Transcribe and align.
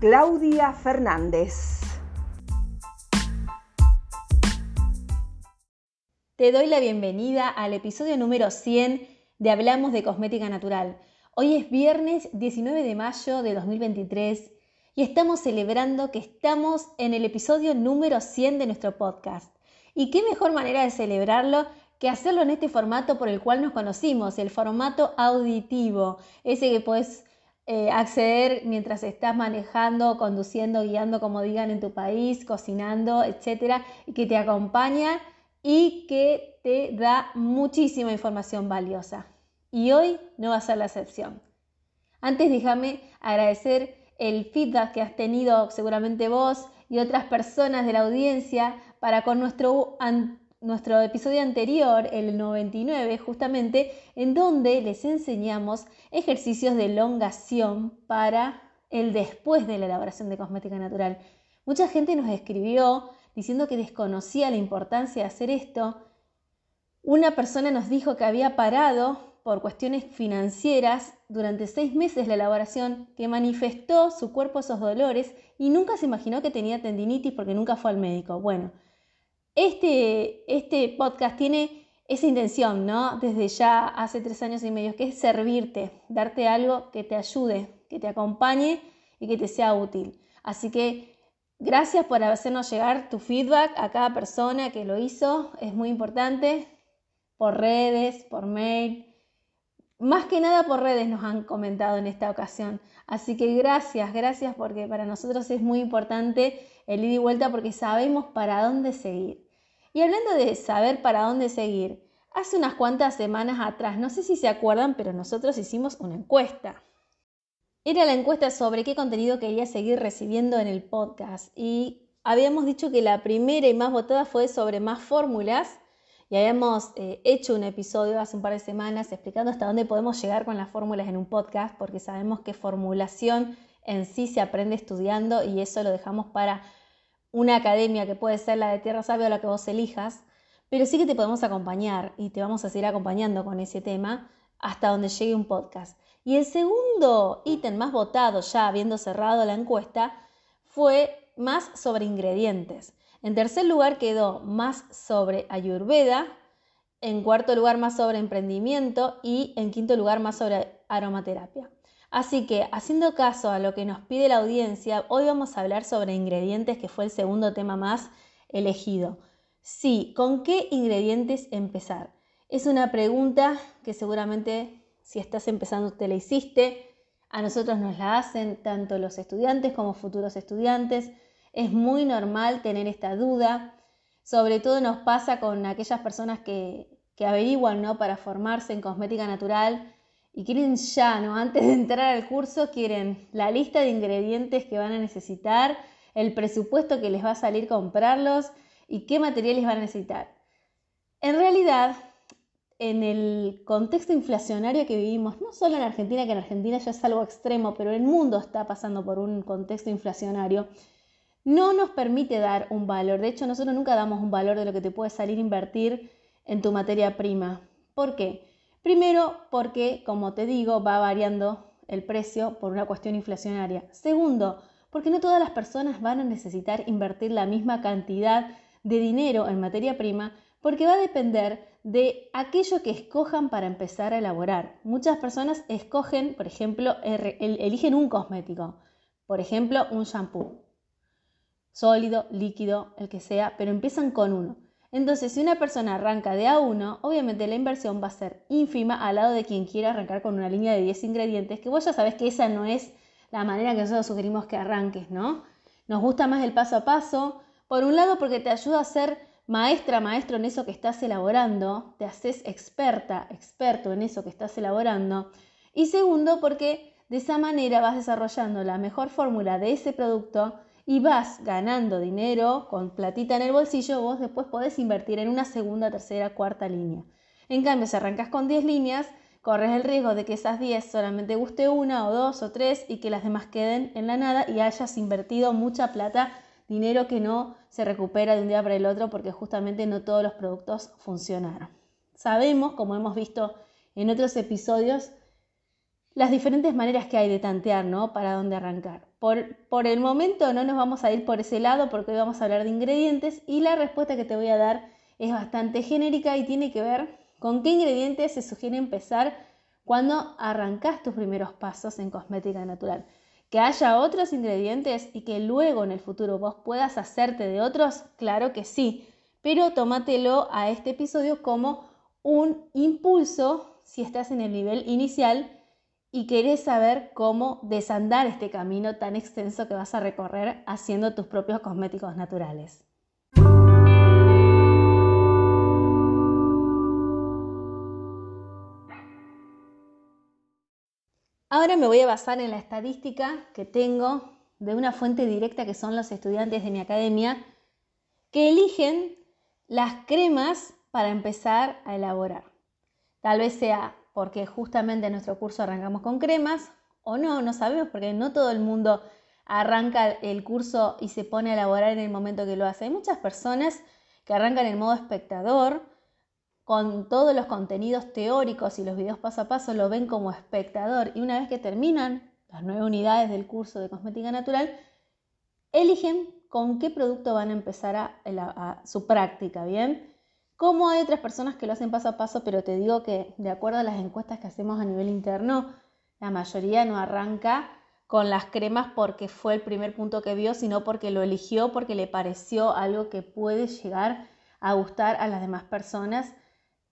Claudia 0.00 0.72
Fernández. 0.72 1.82
Te 6.36 6.52
doy 6.52 6.68
la 6.68 6.80
bienvenida 6.80 7.50
al 7.50 7.74
episodio 7.74 8.16
número 8.16 8.50
100 8.50 9.06
de 9.38 9.50
Hablamos 9.50 9.92
de 9.92 10.02
Cosmética 10.02 10.48
Natural. 10.48 10.98
Hoy 11.36 11.54
es 11.54 11.70
viernes 11.70 12.30
19 12.32 12.82
de 12.82 12.94
mayo 12.94 13.42
de 13.42 13.52
2023 13.52 14.50
y 14.94 15.02
estamos 15.02 15.40
celebrando 15.40 16.10
que 16.10 16.20
estamos 16.20 16.86
en 16.96 17.12
el 17.12 17.26
episodio 17.26 17.74
número 17.74 18.22
100 18.22 18.58
de 18.58 18.66
nuestro 18.68 18.96
podcast. 18.96 19.54
¿Y 19.94 20.10
qué 20.10 20.22
mejor 20.22 20.54
manera 20.54 20.82
de 20.82 20.92
celebrarlo 20.92 21.66
que 21.98 22.08
hacerlo 22.08 22.40
en 22.40 22.48
este 22.48 22.70
formato 22.70 23.18
por 23.18 23.28
el 23.28 23.42
cual 23.42 23.60
nos 23.60 23.74
conocimos, 23.74 24.38
el 24.38 24.48
formato 24.48 25.12
auditivo, 25.18 26.16
ese 26.42 26.70
que 26.70 26.80
puedes 26.80 27.24
eh, 27.66 27.90
acceder 27.90 28.62
mientras 28.64 29.02
estás 29.02 29.36
manejando, 29.36 30.18
conduciendo, 30.18 30.82
guiando, 30.82 31.20
como 31.20 31.42
digan 31.42 31.70
en 31.70 31.80
tu 31.80 31.92
país, 31.92 32.44
cocinando, 32.44 33.22
etcétera, 33.22 33.84
y 34.06 34.12
que 34.12 34.26
te 34.26 34.36
acompaña 34.36 35.20
y 35.62 36.06
que 36.08 36.58
te 36.62 36.90
da 36.92 37.30
muchísima 37.34 38.12
información 38.12 38.68
valiosa. 38.68 39.26
Y 39.70 39.92
hoy 39.92 40.18
no 40.36 40.50
va 40.50 40.56
a 40.56 40.60
ser 40.60 40.78
la 40.78 40.86
excepción. 40.86 41.40
Antes 42.20 42.50
déjame 42.50 43.00
agradecer 43.20 43.96
el 44.18 44.44
feedback 44.46 44.92
que 44.92 45.02
has 45.02 45.16
tenido 45.16 45.70
seguramente 45.70 46.28
vos 46.28 46.66
y 46.88 46.98
otras 46.98 47.24
personas 47.24 47.86
de 47.86 47.92
la 47.92 48.00
audiencia 48.00 48.76
para 48.98 49.22
con 49.22 49.38
nuestro 49.40 49.96
nuestro 50.60 51.00
episodio 51.00 51.40
anterior, 51.40 52.08
el 52.12 52.36
99, 52.36 53.16
justamente, 53.16 53.92
en 54.14 54.34
donde 54.34 54.82
les 54.82 55.04
enseñamos 55.06 55.86
ejercicios 56.10 56.76
de 56.76 56.86
elongación 56.86 57.98
para 58.06 58.62
el 58.90 59.12
después 59.12 59.66
de 59.66 59.78
la 59.78 59.86
elaboración 59.86 60.28
de 60.28 60.36
cosmética 60.36 60.78
natural. 60.78 61.18
Mucha 61.64 61.88
gente 61.88 62.14
nos 62.14 62.28
escribió 62.28 63.10
diciendo 63.34 63.68
que 63.68 63.78
desconocía 63.78 64.50
la 64.50 64.56
importancia 64.56 65.22
de 65.22 65.28
hacer 65.28 65.48
esto. 65.50 65.96
Una 67.02 67.30
persona 67.34 67.70
nos 67.70 67.88
dijo 67.88 68.16
que 68.16 68.24
había 68.24 68.54
parado 68.54 69.30
por 69.42 69.62
cuestiones 69.62 70.04
financieras 70.04 71.14
durante 71.28 71.66
seis 71.68 71.94
meses 71.94 72.28
la 72.28 72.34
elaboración, 72.34 73.08
que 73.16 73.28
manifestó 73.28 74.10
su 74.10 74.32
cuerpo 74.32 74.58
esos 74.58 74.78
dolores 74.78 75.34
y 75.56 75.70
nunca 75.70 75.96
se 75.96 76.04
imaginó 76.04 76.42
que 76.42 76.50
tenía 76.50 76.82
tendinitis 76.82 77.32
porque 77.32 77.54
nunca 77.54 77.76
fue 77.76 77.92
al 77.92 77.96
médico. 77.96 78.40
Bueno, 78.40 78.72
este, 79.54 80.44
este 80.54 80.88
podcast 80.96 81.36
tiene 81.36 81.88
esa 82.08 82.26
intención, 82.26 82.86
¿no? 82.86 83.18
Desde 83.18 83.48
ya 83.48 83.86
hace 83.86 84.20
tres 84.20 84.42
años 84.42 84.62
y 84.62 84.70
medio, 84.70 84.96
que 84.96 85.04
es 85.04 85.18
servirte, 85.18 85.92
darte 86.08 86.48
algo 86.48 86.90
que 86.90 87.04
te 87.04 87.14
ayude, 87.14 87.84
que 87.88 88.00
te 88.00 88.08
acompañe 88.08 88.80
y 89.20 89.28
que 89.28 89.36
te 89.36 89.48
sea 89.48 89.74
útil. 89.74 90.20
Así 90.42 90.70
que 90.70 91.16
gracias 91.58 92.06
por 92.06 92.22
hacernos 92.24 92.70
llegar 92.70 93.08
tu 93.10 93.18
feedback 93.18 93.72
a 93.76 93.90
cada 93.90 94.12
persona 94.12 94.70
que 94.70 94.84
lo 94.84 94.98
hizo, 94.98 95.52
es 95.60 95.72
muy 95.72 95.88
importante, 95.88 96.66
por 97.36 97.58
redes, 97.58 98.24
por 98.24 98.46
mail. 98.46 99.09
Más 100.00 100.24
que 100.24 100.40
nada 100.40 100.62
por 100.62 100.80
redes 100.80 101.06
nos 101.08 101.22
han 101.22 101.44
comentado 101.44 101.98
en 101.98 102.06
esta 102.06 102.30
ocasión. 102.30 102.80
Así 103.06 103.36
que 103.36 103.54
gracias, 103.54 104.14
gracias 104.14 104.54
porque 104.54 104.86
para 104.86 105.04
nosotros 105.04 105.50
es 105.50 105.60
muy 105.60 105.78
importante 105.78 106.66
el 106.86 107.04
ida 107.04 107.12
y 107.12 107.18
vuelta 107.18 107.50
porque 107.50 107.70
sabemos 107.72 108.24
para 108.32 108.64
dónde 108.64 108.94
seguir. 108.94 109.46
Y 109.92 110.00
hablando 110.00 110.32
de 110.36 110.54
saber 110.54 111.02
para 111.02 111.24
dónde 111.24 111.50
seguir, 111.50 112.02
hace 112.32 112.56
unas 112.56 112.76
cuantas 112.76 113.14
semanas 113.14 113.58
atrás, 113.60 113.98
no 113.98 114.08
sé 114.08 114.22
si 114.22 114.36
se 114.36 114.48
acuerdan, 114.48 114.94
pero 114.94 115.12
nosotros 115.12 115.58
hicimos 115.58 115.98
una 116.00 116.14
encuesta. 116.14 116.82
Era 117.84 118.06
la 118.06 118.14
encuesta 118.14 118.50
sobre 118.50 118.84
qué 118.84 118.94
contenido 118.94 119.38
quería 119.38 119.66
seguir 119.66 120.00
recibiendo 120.00 120.58
en 120.58 120.66
el 120.66 120.82
podcast 120.82 121.52
y 121.54 122.08
habíamos 122.24 122.64
dicho 122.64 122.90
que 122.90 123.02
la 123.02 123.22
primera 123.22 123.68
y 123.68 123.74
más 123.74 123.92
votada 123.92 124.24
fue 124.24 124.48
sobre 124.48 124.80
más 124.80 125.00
fórmulas 125.00 125.79
y 126.30 126.36
habíamos 126.36 126.92
eh, 126.94 127.20
hecho 127.24 127.56
un 127.56 127.64
episodio 127.64 128.20
hace 128.20 128.36
un 128.36 128.42
par 128.42 128.52
de 128.52 128.60
semanas 128.60 129.10
explicando 129.10 129.50
hasta 129.50 129.66
dónde 129.66 129.84
podemos 129.84 130.22
llegar 130.22 130.44
con 130.44 130.56
las 130.56 130.70
fórmulas 130.70 131.08
en 131.08 131.16
un 131.16 131.26
podcast 131.26 131.76
porque 131.76 131.98
sabemos 131.98 132.40
que 132.40 132.54
formulación 132.54 133.58
en 133.84 134.06
sí 134.06 134.28
se 134.28 134.40
aprende 134.40 134.76
estudiando 134.76 135.42
y 135.42 135.60
eso 135.60 135.82
lo 135.82 135.90
dejamos 135.90 136.26
para 136.26 136.62
una 137.32 137.56
academia 137.56 138.06
que 138.06 138.14
puede 138.14 138.38
ser 138.38 138.58
la 138.58 138.70
de 138.70 138.78
Tierra 138.78 139.02
Sabia 139.02 139.26
o 139.26 139.28
la 139.28 139.40
que 139.40 139.48
vos 139.48 139.66
elijas, 139.66 140.20
pero 140.68 140.86
sí 140.86 140.98
que 140.98 141.06
te 141.06 141.16
podemos 141.16 141.42
acompañar 141.42 142.12
y 142.16 142.30
te 142.30 142.40
vamos 142.40 142.64
a 142.64 142.70
seguir 142.70 142.86
acompañando 142.86 143.44
con 143.44 143.58
ese 143.58 143.80
tema 143.80 144.30
hasta 144.60 144.88
donde 144.88 145.08
llegue 145.08 145.34
un 145.34 145.46
podcast. 145.46 145.98
Y 146.22 146.36
el 146.36 146.44
segundo 146.44 147.42
ítem 147.44 147.76
más 147.76 147.90
votado, 147.90 148.40
ya 148.40 148.68
habiendo 148.68 148.98
cerrado 148.98 149.44
la 149.44 149.54
encuesta, 149.54 150.14
fue 150.64 151.28
más 151.36 151.70
sobre 151.74 152.04
ingredientes. 152.04 152.92
En 153.22 153.34
tercer 153.34 153.66
lugar 153.66 153.98
quedó 153.98 154.40
más 154.40 154.84
sobre 154.90 155.46
ayurveda, 155.48 156.26
en 157.00 157.22
cuarto 157.22 157.54
lugar 157.54 157.78
más 157.78 157.96
sobre 157.96 158.18
emprendimiento 158.18 159.18
y 159.22 159.54
en 159.56 159.70
quinto 159.70 159.96
lugar 159.96 160.20
más 160.20 160.38
sobre 160.38 160.80
aromaterapia. 160.88 161.70
Así 162.10 162.46
que, 162.46 162.68
haciendo 162.72 163.14
caso 163.14 163.50
a 163.50 163.58
lo 163.58 163.74
que 163.74 163.84
nos 163.84 164.00
pide 164.00 164.28
la 164.28 164.38
audiencia, 164.38 165.04
hoy 165.08 165.26
vamos 165.26 165.56
a 165.56 165.60
hablar 165.60 165.84
sobre 165.84 166.14
ingredientes, 166.14 166.78
que 166.78 166.88
fue 166.88 167.04
el 167.04 167.10
segundo 167.10 167.52
tema 167.52 167.76
más 167.76 168.10
elegido. 168.48 169.18
Sí, 169.60 170.12
¿con 170.16 170.42
qué 170.42 170.66
ingredientes 170.70 171.46
empezar? 171.52 172.12
Es 172.48 172.66
una 172.66 172.90
pregunta 172.90 173.58
que 173.84 173.94
seguramente 173.94 174.84
si 175.02 175.18
estás 175.20 175.46
empezando 175.46 175.92
te 175.92 176.08
la 176.08 176.14
hiciste, 176.14 176.90
a 177.28 177.42
nosotros 177.42 177.78
nos 177.78 177.96
la 177.98 178.18
hacen 178.18 178.56
tanto 178.56 178.98
los 178.98 179.18
estudiantes 179.18 179.72
como 179.72 179.94
futuros 179.94 180.34
estudiantes. 180.36 181.12
Es 181.52 181.72
muy 181.72 182.04
normal 182.04 182.62
tener 182.62 182.86
esta 182.86 183.16
duda, 183.16 183.74
sobre 184.22 184.60
todo 184.60 184.80
nos 184.80 184.98
pasa 184.98 185.40
con 185.40 185.66
aquellas 185.66 186.00
personas 186.00 186.40
que, 186.40 187.00
que 187.16 187.26
averiguan 187.26 187.82
¿no? 187.82 187.98
para 187.98 188.16
formarse 188.16 188.72
en 188.72 188.80
cosmética 188.80 189.26
natural 189.26 189.94
y 190.32 190.44
quieren 190.44 190.76
ya, 190.76 191.20
¿no? 191.20 191.36
Antes 191.44 191.66
de 191.66 191.72
entrar 191.72 192.16
al 192.16 192.28
curso, 192.28 192.70
quieren 192.70 193.28
la 193.32 193.50
lista 193.50 193.80
de 193.80 193.90
ingredientes 193.90 194.64
que 194.64 194.78
van 194.78 194.92
a 194.92 194.98
necesitar, 194.98 195.76
el 196.14 196.34
presupuesto 196.34 197.00
que 197.00 197.10
les 197.10 197.24
va 197.24 197.32
a 197.32 197.34
salir 197.34 197.68
comprarlos 197.68 198.50
y 198.88 199.06
qué 199.06 199.20
materiales 199.20 199.64
van 199.64 199.78
a 199.78 199.80
necesitar. 199.80 200.34
En 201.20 201.36
realidad, 201.36 201.96
en 202.78 203.02
el 203.02 203.62
contexto 203.66 204.14
inflacionario 204.14 204.86
que 204.86 204.96
vivimos, 204.96 205.40
no 205.40 205.52
solo 205.52 205.76
en 205.76 205.82
Argentina, 205.82 206.24
que 206.24 206.32
en 206.32 206.38
Argentina 206.38 206.78
ya 206.78 206.92
es 206.92 207.04
algo 207.04 207.22
extremo, 207.22 207.74
pero 207.74 207.90
el 207.90 208.02
mundo 208.02 208.38
está 208.38 208.66
pasando 208.66 209.04
por 209.04 209.18
un 209.18 209.42
contexto 209.42 209.90
inflacionario, 209.90 210.68
no 211.44 211.72
nos 211.72 211.90
permite 211.90 212.38
dar 212.38 212.66
un 212.70 212.86
valor. 212.86 213.20
De 213.20 213.28
hecho, 213.28 213.46
nosotros 213.46 213.74
nunca 213.74 213.94
damos 213.94 214.20
un 214.20 214.30
valor 214.30 214.58
de 214.58 214.64
lo 214.64 214.72
que 214.72 214.80
te 214.80 214.90
puede 214.90 215.10
salir 215.10 215.38
invertir 215.38 216.10
en 216.44 216.62
tu 216.62 216.72
materia 216.72 217.16
prima. 217.16 217.62
¿Por 217.94 218.16
qué? 218.16 218.48
Primero, 218.82 219.36
porque, 219.50 220.02
como 220.04 220.34
te 220.34 220.46
digo, 220.46 220.82
va 220.82 220.98
variando 220.98 221.72
el 221.86 222.04
precio 222.04 222.58
por 222.58 222.72
una 222.72 222.86
cuestión 222.86 223.14
inflacionaria. 223.14 223.84
Segundo, 223.90 224.62
porque 224.90 225.10
no 225.10 225.20
todas 225.20 225.40
las 225.40 225.50
personas 225.50 226.00
van 226.00 226.20
a 226.20 226.24
necesitar 226.24 226.84
invertir 226.86 227.30
la 227.30 227.46
misma 227.46 227.80
cantidad 227.80 228.48
de 228.82 228.98
dinero 228.98 229.48
en 229.48 229.60
materia 229.60 229.98
prima, 229.98 230.32
porque 230.62 230.86
va 230.86 230.94
a 230.94 230.98
depender 230.98 231.68
de 231.82 232.28
aquello 232.32 232.82
que 232.82 232.90
escojan 232.90 233.48
para 233.48 233.66
empezar 233.66 234.12
a 234.12 234.18
elaborar. 234.18 234.78
Muchas 234.84 235.18
personas 235.18 235.64
escogen, 235.68 236.34
por 236.34 236.46
ejemplo, 236.46 236.96
eligen 237.02 237.94
un 237.94 238.08
cosmético, 238.08 238.76
por 239.26 239.40
ejemplo, 239.40 239.86
un 239.90 240.04
shampoo, 240.04 240.62
sólido, 241.80 242.26
líquido, 242.30 242.92
el 242.98 243.08
que 243.08 243.20
sea, 243.20 243.54
pero 243.56 243.70
empiezan 243.70 244.10
con 244.10 244.34
uno. 244.34 244.56
Entonces, 244.92 245.32
si 245.32 245.40
una 245.40 245.58
persona 245.58 245.94
arranca 245.94 246.34
de 246.34 246.46
A1, 246.46 246.98
obviamente 247.00 247.46
la 247.46 247.54
inversión 247.54 248.02
va 248.02 248.08
a 248.08 248.10
ser 248.10 248.44
ínfima 248.50 249.06
al 249.06 249.14
lado 249.14 249.32
de 249.32 249.46
quien 249.46 249.64
quiera 249.64 249.88
arrancar 249.88 250.20
con 250.20 250.34
una 250.34 250.50
línea 250.50 250.74
de 250.74 250.82
10 250.82 251.04
ingredientes, 251.04 251.58
que 251.58 251.70
vos 251.70 251.86
ya 251.86 251.94
sabés 251.94 252.16
que 252.16 252.28
esa 252.28 252.50
no 252.50 252.66
es 252.66 252.92
la 253.30 253.44
manera 253.44 253.74
que 253.74 253.80
nosotros 253.80 254.06
sugerimos 254.06 254.44
que 254.44 254.58
arranques, 254.58 255.10
¿no? 255.10 255.44
Nos 255.88 256.02
gusta 256.02 256.26
más 256.26 256.44
el 256.44 256.52
paso 256.52 256.76
a 256.76 256.84
paso, 256.84 257.40
por 257.66 257.82
un 257.84 257.96
lado 257.96 258.18
porque 258.18 258.40
te 258.40 258.50
ayuda 258.50 258.80
a 258.80 258.84
ser 258.84 259.16
maestra, 259.46 260.00
maestro 260.00 260.36
en 260.36 260.44
eso 260.44 260.66
que 260.66 260.72
estás 260.72 261.02
elaborando, 261.02 261.94
te 261.96 262.04
haces 262.04 262.42
experta, 262.44 263.26
experto 263.30 263.94
en 263.94 264.02
eso 264.02 264.22
que 264.22 264.28
estás 264.28 264.58
elaborando, 264.58 265.30
y 265.72 265.86
segundo 265.86 266.40
porque 266.40 266.94
de 267.08 267.16
esa 267.16 267.38
manera 267.38 267.80
vas 267.80 267.96
desarrollando 267.96 268.64
la 268.64 268.76
mejor 268.76 269.08
fórmula 269.08 269.58
de 269.58 269.72
ese 269.72 269.94
producto 269.94 270.60
y 270.86 271.00
vas 271.00 271.42
ganando 271.44 272.00
dinero 272.00 272.66
con 272.68 272.90
platita 272.94 273.36
en 273.36 273.42
el 273.42 273.52
bolsillo, 273.52 274.00
vos 274.00 274.20
después 274.20 274.46
podés 274.46 274.78
invertir 274.78 275.18
en 275.18 275.28
una 275.28 275.44
segunda, 275.44 275.90
tercera, 275.90 276.34
cuarta 276.34 276.68
línea. 276.68 277.04
En 277.48 277.64
cambio, 277.64 277.86
si 277.86 277.96
arrancas 277.96 278.28
con 278.28 278.48
10 278.48 278.64
líneas, 278.64 279.08
corres 279.42 279.70
el 279.70 279.84
riesgo 279.84 280.14
de 280.14 280.24
que 280.24 280.34
esas 280.34 280.60
10 280.60 280.84
solamente 280.90 281.34
guste 281.34 281.68
una 281.68 282.06
o 282.08 282.12
dos 282.12 282.42
o 282.42 282.52
tres 282.52 282.84
y 282.88 282.98
que 282.98 283.10
las 283.10 283.24
demás 283.24 283.46
queden 283.46 283.92
en 283.94 284.06
la 284.06 284.16
nada 284.16 284.44
y 284.48 284.60
hayas 284.60 284.96
invertido 284.96 285.52
mucha 285.52 285.92
plata, 285.92 286.32
dinero 286.68 287.08
que 287.08 287.20
no 287.20 287.56
se 287.68 287.84
recupera 287.84 288.36
de 288.36 288.42
un 288.42 288.48
día 288.48 288.62
para 288.62 288.76
el 288.76 288.86
otro 288.86 289.10
porque 289.10 289.32
justamente 289.32 289.86
no 289.86 290.02
todos 290.02 290.22
los 290.22 290.34
productos 290.34 290.92
funcionaron. 290.98 291.68
Sabemos, 292.14 292.72
como 292.72 292.94
hemos 292.94 293.14
visto 293.14 293.54
en 293.94 294.10
otros 294.10 294.36
episodios, 294.36 295.10
las 296.20 296.30
diferentes 296.30 296.74
maneras 296.74 297.06
que 297.06 297.16
hay 297.16 297.30
de 297.30 297.38
tantear, 297.38 297.86
¿no? 297.86 298.12
Para 298.12 298.34
dónde 298.34 298.54
arrancar. 298.54 299.06
Por, 299.18 299.56
por, 299.68 299.86
el 299.86 300.00
momento 300.00 300.52
no 300.52 300.64
nos 300.64 300.76
vamos 300.76 301.02
a 301.02 301.10
ir 301.10 301.24
por 301.24 301.40
ese 301.40 301.60
lado 301.60 301.88
porque 301.88 302.10
hoy 302.10 302.18
vamos 302.18 302.42
a 302.42 302.44
hablar 302.44 302.64
de 302.64 302.68
ingredientes 302.68 303.42
y 303.46 303.62
la 303.62 303.74
respuesta 303.74 304.16
que 304.16 304.26
te 304.26 304.36
voy 304.36 304.48
a 304.48 304.58
dar 304.58 304.90
es 305.18 305.32
bastante 305.32 305.82
genérica 305.82 306.36
y 306.36 306.44
tiene 306.44 306.72
que 306.72 306.82
ver 306.82 307.08
con 307.38 307.62
qué 307.62 307.70
ingredientes 307.70 308.34
se 308.34 308.42
sugiere 308.42 308.76
empezar 308.76 309.34
cuando 309.86 310.36
arrancas 310.38 311.02
tus 311.02 311.14
primeros 311.14 311.54
pasos 311.54 311.98
en 311.98 312.10
cosmética 312.10 312.66
natural. 312.66 313.06
Que 313.48 313.58
haya 313.58 313.98
otros 313.98 314.34
ingredientes 314.34 315.08
y 315.14 315.22
que 315.22 315.40
luego 315.40 315.84
en 315.84 315.90
el 315.90 316.00
futuro 316.00 316.38
vos 316.38 316.56
puedas 316.62 316.98
hacerte 316.98 317.46
de 317.46 317.62
otros, 317.62 318.04
claro 318.18 318.52
que 318.52 318.64
sí, 318.64 319.08
pero 319.40 319.70
tómatelo 319.70 320.48
a 320.50 320.68
este 320.68 320.90
episodio 320.90 321.40
como 321.40 321.88
un 322.22 322.68
impulso 322.74 323.80
si 323.84 324.02
estás 324.02 324.30
en 324.30 324.42
el 324.42 324.52
nivel 324.52 324.86
inicial 324.86 325.56
y 326.12 326.26
querés 326.26 326.64
saber 326.64 327.12
cómo 327.14 327.60
desandar 327.62 328.26
este 328.26 328.50
camino 328.50 328.96
tan 328.96 329.14
extenso 329.14 329.68
que 329.68 329.74
vas 329.74 329.94
a 329.94 330.00
recorrer 330.00 330.62
haciendo 330.66 331.14
tus 331.14 331.26
propios 331.26 331.60
cosméticos 331.60 332.16
naturales. 332.16 332.84
Ahora 341.52 341.76
me 341.76 341.86
voy 341.86 342.00
a 342.00 342.06
basar 342.06 342.40
en 342.40 342.52
la 342.52 342.58
estadística 342.58 343.44
que 343.54 343.64
tengo 343.64 344.38
de 344.60 344.74
una 344.74 344.92
fuente 344.92 345.26
directa 345.26 345.66
que 345.66 345.74
son 345.74 345.96
los 345.96 346.12
estudiantes 346.12 346.62
de 346.62 346.70
mi 346.70 346.80
academia 346.80 347.44
que 348.30 348.50
eligen 348.50 349.16
las 349.66 350.04
cremas 350.06 350.74
para 350.90 351.08
empezar 351.08 351.80
a 351.84 351.96
elaborar. 351.96 352.44
Tal 353.20 353.38
vez 353.38 353.54
sea 353.54 353.96
porque 354.12 354.46
justamente 354.46 355.06
en 355.06 355.12
nuestro 355.12 355.38
curso 355.38 355.62
arrancamos 355.62 356.02
con 356.02 356.18
cremas 356.18 356.72
o 357.02 357.16
no, 357.16 357.42
no 357.42 357.52
sabemos 357.52 357.88
porque 357.90 358.12
no 358.12 358.32
todo 358.32 358.50
el 358.50 358.60
mundo 358.60 359.02
arranca 359.44 360.10
el 360.10 360.44
curso 360.44 360.96
y 361.00 361.08
se 361.08 361.24
pone 361.24 361.50
a 361.50 361.54
elaborar 361.54 361.92
en 361.92 361.98
el 361.98 362.10
momento 362.10 362.44
que 362.46 362.56
lo 362.56 362.66
hace. 362.66 362.84
Hay 362.84 362.90
muchas 362.90 363.18
personas 363.18 363.80
que 364.24 364.34
arrancan 364.34 364.66
en 364.66 364.78
modo 364.78 364.94
espectador 364.94 365.82
con 366.64 367.08
todos 367.08 367.34
los 367.34 367.46
contenidos 367.46 368.12
teóricos 368.12 368.78
y 368.78 368.84
los 368.84 368.96
videos 368.96 369.18
paso 369.18 369.40
a 369.40 369.48
paso 369.48 369.74
lo 369.74 369.88
ven 369.88 370.06
como 370.06 370.30
espectador 370.30 371.10
y 371.16 371.20
una 371.20 371.40
vez 371.40 371.48
que 371.48 371.58
terminan 371.58 372.30
las 372.48 372.62
nueve 372.62 372.84
unidades 372.84 373.28
del 373.28 373.46
curso 373.46 373.80
de 373.80 373.88
cosmética 373.88 374.30
natural, 374.30 374.78
eligen 375.72 376.28
con 376.48 376.78
qué 376.78 376.90
producto 376.90 377.34
van 377.34 377.50
a 377.50 377.54
empezar 377.54 377.96
a, 377.96 378.82
su 378.84 379.06
práctica, 379.06 379.64
¿bien? 379.64 380.14
Como 380.60 380.90
hay 380.90 381.00
otras 381.00 381.20
personas 381.20 381.56
que 381.56 381.66
lo 381.66 381.72
hacen 381.72 381.90
paso 381.90 382.10
a 382.10 382.18
paso, 382.18 382.44
pero 382.44 382.62
te 382.62 382.76
digo 382.76 383.02
que 383.02 383.34
de 383.38 383.48
acuerdo 383.48 383.78
a 383.78 383.82
las 383.82 383.98
encuestas 383.98 384.40
que 384.40 384.46
hacemos 384.46 384.78
a 384.78 384.84
nivel 384.84 385.08
interno, 385.08 385.72
la 386.18 386.30
mayoría 386.30 386.84
no 386.84 386.98
arranca 386.98 387.70
con 388.06 388.28
las 388.28 388.44
cremas 388.44 388.92
porque 388.94 389.28
fue 389.28 389.54
el 389.54 389.62
primer 389.62 389.96
punto 389.96 390.20
que 390.20 390.34
vio, 390.34 390.52
sino 390.52 390.84
porque 390.84 391.10
lo 391.10 391.22
eligió, 391.22 391.72
porque 391.72 391.94
le 391.94 392.08
pareció 392.08 392.76
algo 392.76 393.08
que 393.08 393.22
puede 393.22 393.68
llegar 393.68 394.28
a 394.60 394.74
gustar 394.74 395.16
a 395.16 395.28
las 395.28 395.40
demás 395.40 395.62
personas 395.62 396.34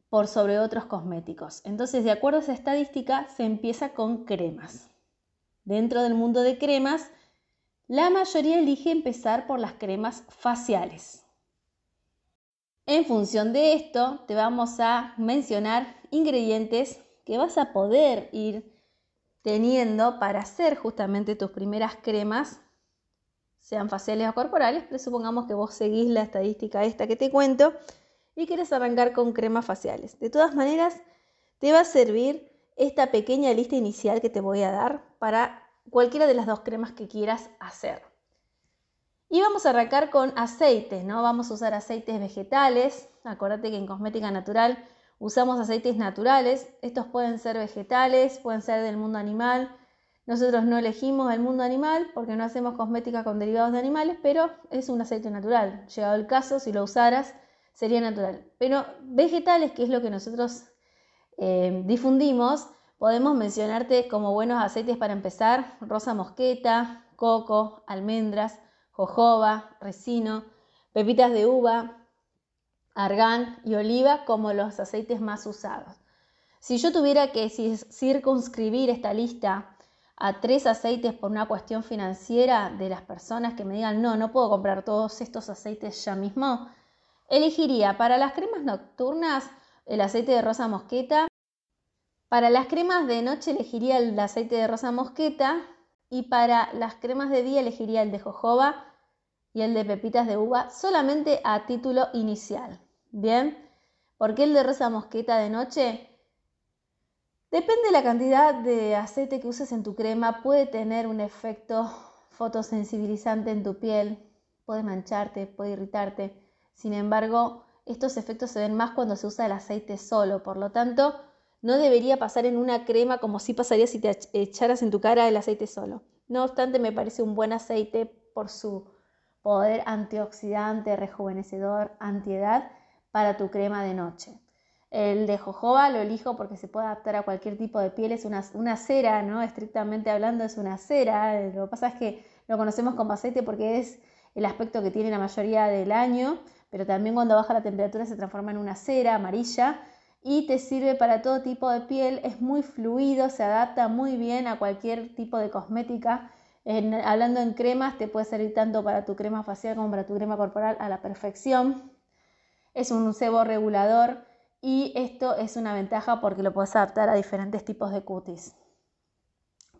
por 0.08 0.28
sobre 0.28 0.60
otros 0.60 0.86
cosméticos. 0.86 1.60
Entonces, 1.66 2.04
de 2.04 2.12
acuerdo 2.12 2.38
a 2.38 2.42
esa 2.44 2.54
estadística, 2.54 3.28
se 3.28 3.44
empieza 3.44 3.90
con 3.90 4.24
cremas. 4.24 4.88
Dentro 5.64 6.02
del 6.02 6.14
mundo 6.14 6.40
de 6.40 6.56
cremas, 6.56 7.10
la 7.86 8.08
mayoría 8.08 8.60
elige 8.60 8.92
empezar 8.92 9.46
por 9.46 9.60
las 9.60 9.74
cremas 9.74 10.24
faciales. 10.30 11.27
En 12.90 13.04
función 13.04 13.52
de 13.52 13.74
esto, 13.74 14.20
te 14.26 14.34
vamos 14.34 14.80
a 14.80 15.12
mencionar 15.18 15.94
ingredientes 16.10 16.98
que 17.26 17.36
vas 17.36 17.58
a 17.58 17.74
poder 17.74 18.30
ir 18.32 18.80
teniendo 19.42 20.18
para 20.18 20.40
hacer 20.40 20.74
justamente 20.74 21.36
tus 21.36 21.50
primeras 21.50 21.96
cremas, 21.96 22.62
sean 23.60 23.90
faciales 23.90 24.26
o 24.26 24.32
corporales, 24.32 24.84
pero 24.88 24.98
supongamos 24.98 25.46
que 25.46 25.52
vos 25.52 25.74
seguís 25.74 26.08
la 26.08 26.22
estadística 26.22 26.82
esta 26.82 27.06
que 27.06 27.16
te 27.16 27.30
cuento 27.30 27.74
y 28.34 28.46
quieres 28.46 28.72
arrancar 28.72 29.12
con 29.12 29.34
cremas 29.34 29.66
faciales. 29.66 30.18
De 30.18 30.30
todas 30.30 30.54
maneras, 30.54 30.96
te 31.58 31.72
va 31.72 31.80
a 31.80 31.84
servir 31.84 32.50
esta 32.76 33.10
pequeña 33.10 33.52
lista 33.52 33.76
inicial 33.76 34.22
que 34.22 34.30
te 34.30 34.40
voy 34.40 34.62
a 34.62 34.72
dar 34.72 35.04
para 35.18 35.62
cualquiera 35.90 36.26
de 36.26 36.32
las 36.32 36.46
dos 36.46 36.60
cremas 36.60 36.92
que 36.92 37.06
quieras 37.06 37.50
hacer. 37.60 38.07
Y 39.30 39.42
vamos 39.42 39.66
a 39.66 39.70
arrancar 39.70 40.08
con 40.08 40.32
aceites, 40.36 41.04
¿no? 41.04 41.22
Vamos 41.22 41.50
a 41.50 41.54
usar 41.54 41.74
aceites 41.74 42.18
vegetales. 42.18 43.10
Acuérdate 43.24 43.70
que 43.70 43.76
en 43.76 43.86
cosmética 43.86 44.30
natural 44.30 44.82
usamos 45.18 45.60
aceites 45.60 45.96
naturales. 45.96 46.66
Estos 46.80 47.06
pueden 47.06 47.38
ser 47.38 47.58
vegetales, 47.58 48.38
pueden 48.38 48.62
ser 48.62 48.82
del 48.82 48.96
mundo 48.96 49.18
animal. 49.18 49.76
Nosotros 50.24 50.64
no 50.64 50.78
elegimos 50.78 51.32
el 51.32 51.40
mundo 51.40 51.62
animal 51.62 52.10
porque 52.14 52.36
no 52.36 52.44
hacemos 52.44 52.74
cosmética 52.74 53.22
con 53.22 53.38
derivados 53.38 53.72
de 53.72 53.78
animales, 53.78 54.16
pero 54.22 54.50
es 54.70 54.88
un 54.88 55.00
aceite 55.02 55.30
natural. 55.30 55.86
Llegado 55.94 56.14
el 56.14 56.26
caso, 56.26 56.58
si 56.58 56.72
lo 56.72 56.82
usaras, 56.84 57.34
sería 57.74 58.00
natural. 58.00 58.50
Pero 58.58 58.86
vegetales, 59.02 59.72
que 59.72 59.82
es 59.82 59.90
lo 59.90 60.00
que 60.00 60.08
nosotros 60.08 60.64
eh, 61.36 61.82
difundimos, 61.84 62.66
podemos 62.96 63.36
mencionarte 63.36 64.08
como 64.08 64.32
buenos 64.32 64.62
aceites 64.62 64.96
para 64.96 65.12
empezar, 65.12 65.76
rosa 65.82 66.14
mosqueta, 66.14 67.06
coco, 67.16 67.84
almendras, 67.86 68.58
jojoba, 68.98 69.70
resino, 69.80 70.42
pepitas 70.92 71.30
de 71.30 71.46
uva, 71.46 71.98
argán 72.96 73.60
y 73.64 73.76
oliva 73.76 74.24
como 74.24 74.52
los 74.52 74.80
aceites 74.80 75.20
más 75.20 75.46
usados. 75.46 75.94
Si 76.58 76.78
yo 76.78 76.92
tuviera 76.92 77.30
que 77.30 77.48
circunscribir 77.48 78.90
esta 78.90 79.14
lista 79.14 79.76
a 80.16 80.40
tres 80.40 80.66
aceites 80.66 81.14
por 81.14 81.30
una 81.30 81.46
cuestión 81.46 81.84
financiera 81.84 82.70
de 82.76 82.88
las 82.88 83.02
personas 83.02 83.54
que 83.54 83.64
me 83.64 83.74
digan 83.74 84.02
no, 84.02 84.16
no 84.16 84.32
puedo 84.32 84.50
comprar 84.50 84.84
todos 84.84 85.20
estos 85.20 85.48
aceites 85.48 86.04
ya 86.04 86.16
mismo, 86.16 86.68
elegiría 87.28 87.96
para 87.98 88.18
las 88.18 88.32
cremas 88.32 88.64
nocturnas 88.64 89.48
el 89.86 90.00
aceite 90.00 90.32
de 90.32 90.42
rosa 90.42 90.66
mosqueta. 90.66 91.28
Para 92.28 92.50
las 92.50 92.66
cremas 92.66 93.06
de 93.06 93.22
noche 93.22 93.52
elegiría 93.52 93.98
el 93.98 94.18
aceite 94.18 94.56
de 94.56 94.66
rosa 94.66 94.90
mosqueta 94.90 95.62
y 96.10 96.22
para 96.22 96.72
las 96.72 96.96
cremas 96.96 97.30
de 97.30 97.44
día 97.44 97.60
elegiría 97.60 98.02
el 98.02 98.10
de 98.10 98.18
jojoba 98.18 98.87
y 99.52 99.62
el 99.62 99.74
de 99.74 99.84
pepitas 99.84 100.26
de 100.26 100.36
uva 100.36 100.70
solamente 100.70 101.40
a 101.44 101.66
título 101.66 102.08
inicial. 102.12 102.80
Bien, 103.10 103.56
¿por 104.16 104.34
qué 104.34 104.44
el 104.44 104.54
de 104.54 104.62
rosa 104.62 104.90
mosqueta 104.90 105.38
de 105.38 105.50
noche? 105.50 106.08
Depende 107.50 107.86
de 107.86 107.92
la 107.92 108.02
cantidad 108.02 108.54
de 108.54 108.94
aceite 108.94 109.40
que 109.40 109.48
uses 109.48 109.72
en 109.72 109.82
tu 109.82 109.94
crema, 109.94 110.42
puede 110.42 110.66
tener 110.66 111.06
un 111.06 111.20
efecto 111.20 111.90
fotosensibilizante 112.30 113.50
en 113.50 113.62
tu 113.62 113.78
piel, 113.78 114.18
puede 114.66 114.82
mancharte, 114.82 115.46
puede 115.46 115.70
irritarte. 115.70 116.38
Sin 116.74 116.92
embargo, 116.92 117.64
estos 117.86 118.18
efectos 118.18 118.50
se 118.50 118.60
ven 118.60 118.74
más 118.74 118.90
cuando 118.90 119.16
se 119.16 119.26
usa 119.26 119.46
el 119.46 119.52
aceite 119.52 119.96
solo, 119.96 120.42
por 120.42 120.58
lo 120.58 120.70
tanto, 120.72 121.14
no 121.62 121.78
debería 121.78 122.18
pasar 122.18 122.44
en 122.44 122.58
una 122.58 122.84
crema 122.84 123.18
como 123.18 123.38
si 123.38 123.54
pasaría 123.54 123.86
si 123.86 123.98
te 123.98 124.16
echaras 124.34 124.82
en 124.82 124.90
tu 124.90 125.00
cara 125.00 125.26
el 125.26 125.36
aceite 125.36 125.66
solo. 125.66 126.02
No 126.28 126.44
obstante, 126.44 126.78
me 126.78 126.92
parece 126.92 127.22
un 127.22 127.34
buen 127.34 127.54
aceite 127.54 128.04
por 128.34 128.50
su 128.50 128.84
poder 129.48 129.82
antioxidante, 129.86 130.94
rejuvenecedor, 130.94 131.92
antiedad 132.00 132.70
para 133.10 133.38
tu 133.38 133.50
crema 133.50 133.82
de 133.82 133.94
noche. 133.94 134.38
El 134.90 135.26
de 135.26 135.38
jojoba 135.38 135.88
lo 135.88 136.00
elijo 136.00 136.36
porque 136.36 136.58
se 136.58 136.68
puede 136.68 136.84
adaptar 136.84 137.16
a 137.16 137.22
cualquier 137.22 137.56
tipo 137.56 137.80
de 137.80 137.88
piel, 137.88 138.12
es 138.12 138.26
una, 138.26 138.44
una 138.52 138.76
cera, 138.76 139.22
¿no? 139.22 139.40
Estrictamente 139.40 140.10
hablando 140.10 140.44
es 140.44 140.58
una 140.58 140.76
cera, 140.76 141.40
lo 141.48 141.64
que 141.64 141.70
pasa 141.70 141.88
es 141.88 141.94
que 141.94 142.26
lo 142.46 142.58
conocemos 142.58 142.94
como 142.94 143.14
aceite 143.14 143.42
porque 143.42 143.78
es 143.78 143.98
el 144.34 144.44
aspecto 144.44 144.82
que 144.82 144.90
tiene 144.90 145.10
la 145.10 145.18
mayoría 145.18 145.64
del 145.68 145.92
año, 145.92 146.40
pero 146.68 146.84
también 146.84 147.14
cuando 147.14 147.34
baja 147.34 147.54
la 147.54 147.62
temperatura 147.62 148.04
se 148.04 148.16
transforma 148.16 148.50
en 148.50 148.58
una 148.58 148.74
cera 148.74 149.14
amarilla 149.14 149.80
y 150.22 150.46
te 150.46 150.58
sirve 150.58 150.94
para 150.94 151.22
todo 151.22 151.40
tipo 151.40 151.70
de 151.70 151.80
piel, 151.80 152.20
es 152.22 152.42
muy 152.42 152.62
fluido, 152.62 153.30
se 153.30 153.44
adapta 153.44 153.88
muy 153.88 154.18
bien 154.18 154.46
a 154.46 154.58
cualquier 154.58 155.14
tipo 155.14 155.38
de 155.38 155.48
cosmética 155.48 156.32
hablando 157.04 157.40
en 157.40 157.54
cremas, 157.54 157.96
te 157.96 158.08
puede 158.08 158.26
servir 158.26 158.52
tanto 158.52 158.84
para 158.84 159.04
tu 159.04 159.16
crema 159.16 159.42
facial 159.42 159.76
como 159.76 159.90
para 159.90 160.04
tu 160.04 160.14
crema 160.14 160.36
corporal 160.36 160.76
a 160.80 160.88
la 160.88 161.00
perfección. 161.00 161.92
Es 162.74 162.90
un 162.90 163.14
sebo 163.14 163.42
regulador 163.44 164.26
y 164.60 164.92
esto 164.94 165.34
es 165.36 165.56
una 165.56 165.72
ventaja 165.72 166.20
porque 166.20 166.42
lo 166.42 166.52
puedes 166.52 166.76
adaptar 166.76 167.08
a 167.08 167.14
diferentes 167.14 167.64
tipos 167.64 167.90
de 167.90 168.02
cutis. 168.02 168.54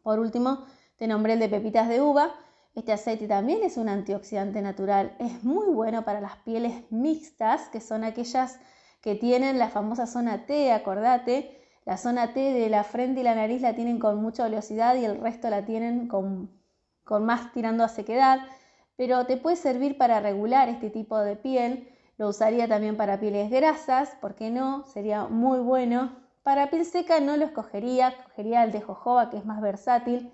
Por 0.02 0.18
último, 0.18 0.64
te 0.97 1.07
nombré 1.07 1.35
el 1.35 1.40
de 1.40 1.50
pepitas 1.50 1.88
de 1.88 2.00
uva. 2.00 2.35
Este 2.75 2.92
aceite 2.92 3.28
también 3.28 3.62
es 3.64 3.76
un 3.76 3.88
antioxidante 3.88 4.62
natural, 4.62 5.14
es 5.18 5.45
muy 5.45 5.66
bueno 5.66 6.04
para 6.04 6.21
las 6.21 6.37
pieles 6.37 6.85
mixtas, 6.90 7.68
que 7.68 7.80
son 7.80 8.04
aquellas 8.04 8.61
que 9.02 9.14
tienen 9.14 9.59
la 9.59 9.68
famosa 9.68 10.07
zona 10.07 10.47
T, 10.47 10.73
acordate, 10.73 11.61
la 11.85 11.97
zona 11.97 12.33
T 12.33 12.40
de 12.40 12.68
la 12.71 12.85
frente 12.85 13.21
y 13.21 13.25
la 13.25 13.35
nariz 13.35 13.62
la 13.62 13.75
tienen 13.75 13.99
con 13.99 14.23
mucha 14.23 14.45
oleosidad 14.45 14.95
y 14.95 15.04
el 15.04 15.21
resto 15.21 15.50
la 15.50 15.64
tienen 15.64 16.07
con, 16.07 16.58
con 17.09 17.25
más 17.25 17.53
tirando 17.53 17.83
a 17.83 17.88
sequedad, 17.88 18.38
pero 18.97 19.27
te 19.27 19.37
puede 19.37 19.57
servir 19.57 19.99
para 19.99 20.21
regular 20.21 20.69
este 20.69 20.91
tipo 20.91 21.19
de 21.19 21.35
piel, 21.35 21.88
lo 22.19 22.29
usaría 22.29 22.69
también 22.69 22.97
para 22.97 23.19
pieles 23.19 23.50
grasas, 23.50 24.11
¿por 24.21 24.35
qué 24.37 24.50
no? 24.50 24.85
Sería 24.85 25.25
muy 25.25 25.59
bueno. 25.59 26.11
Para 26.43 26.71
piel 26.71 26.85
seca 26.85 27.19
no 27.21 27.37
lo 27.37 27.45
escogería, 27.45 28.09
escogería 28.09 28.65
el 28.65 28.73
de 28.73 28.81
jojoba 28.81 29.31
que 29.31 29.38
es 29.38 29.45
más 29.45 29.61
versátil 29.61 30.31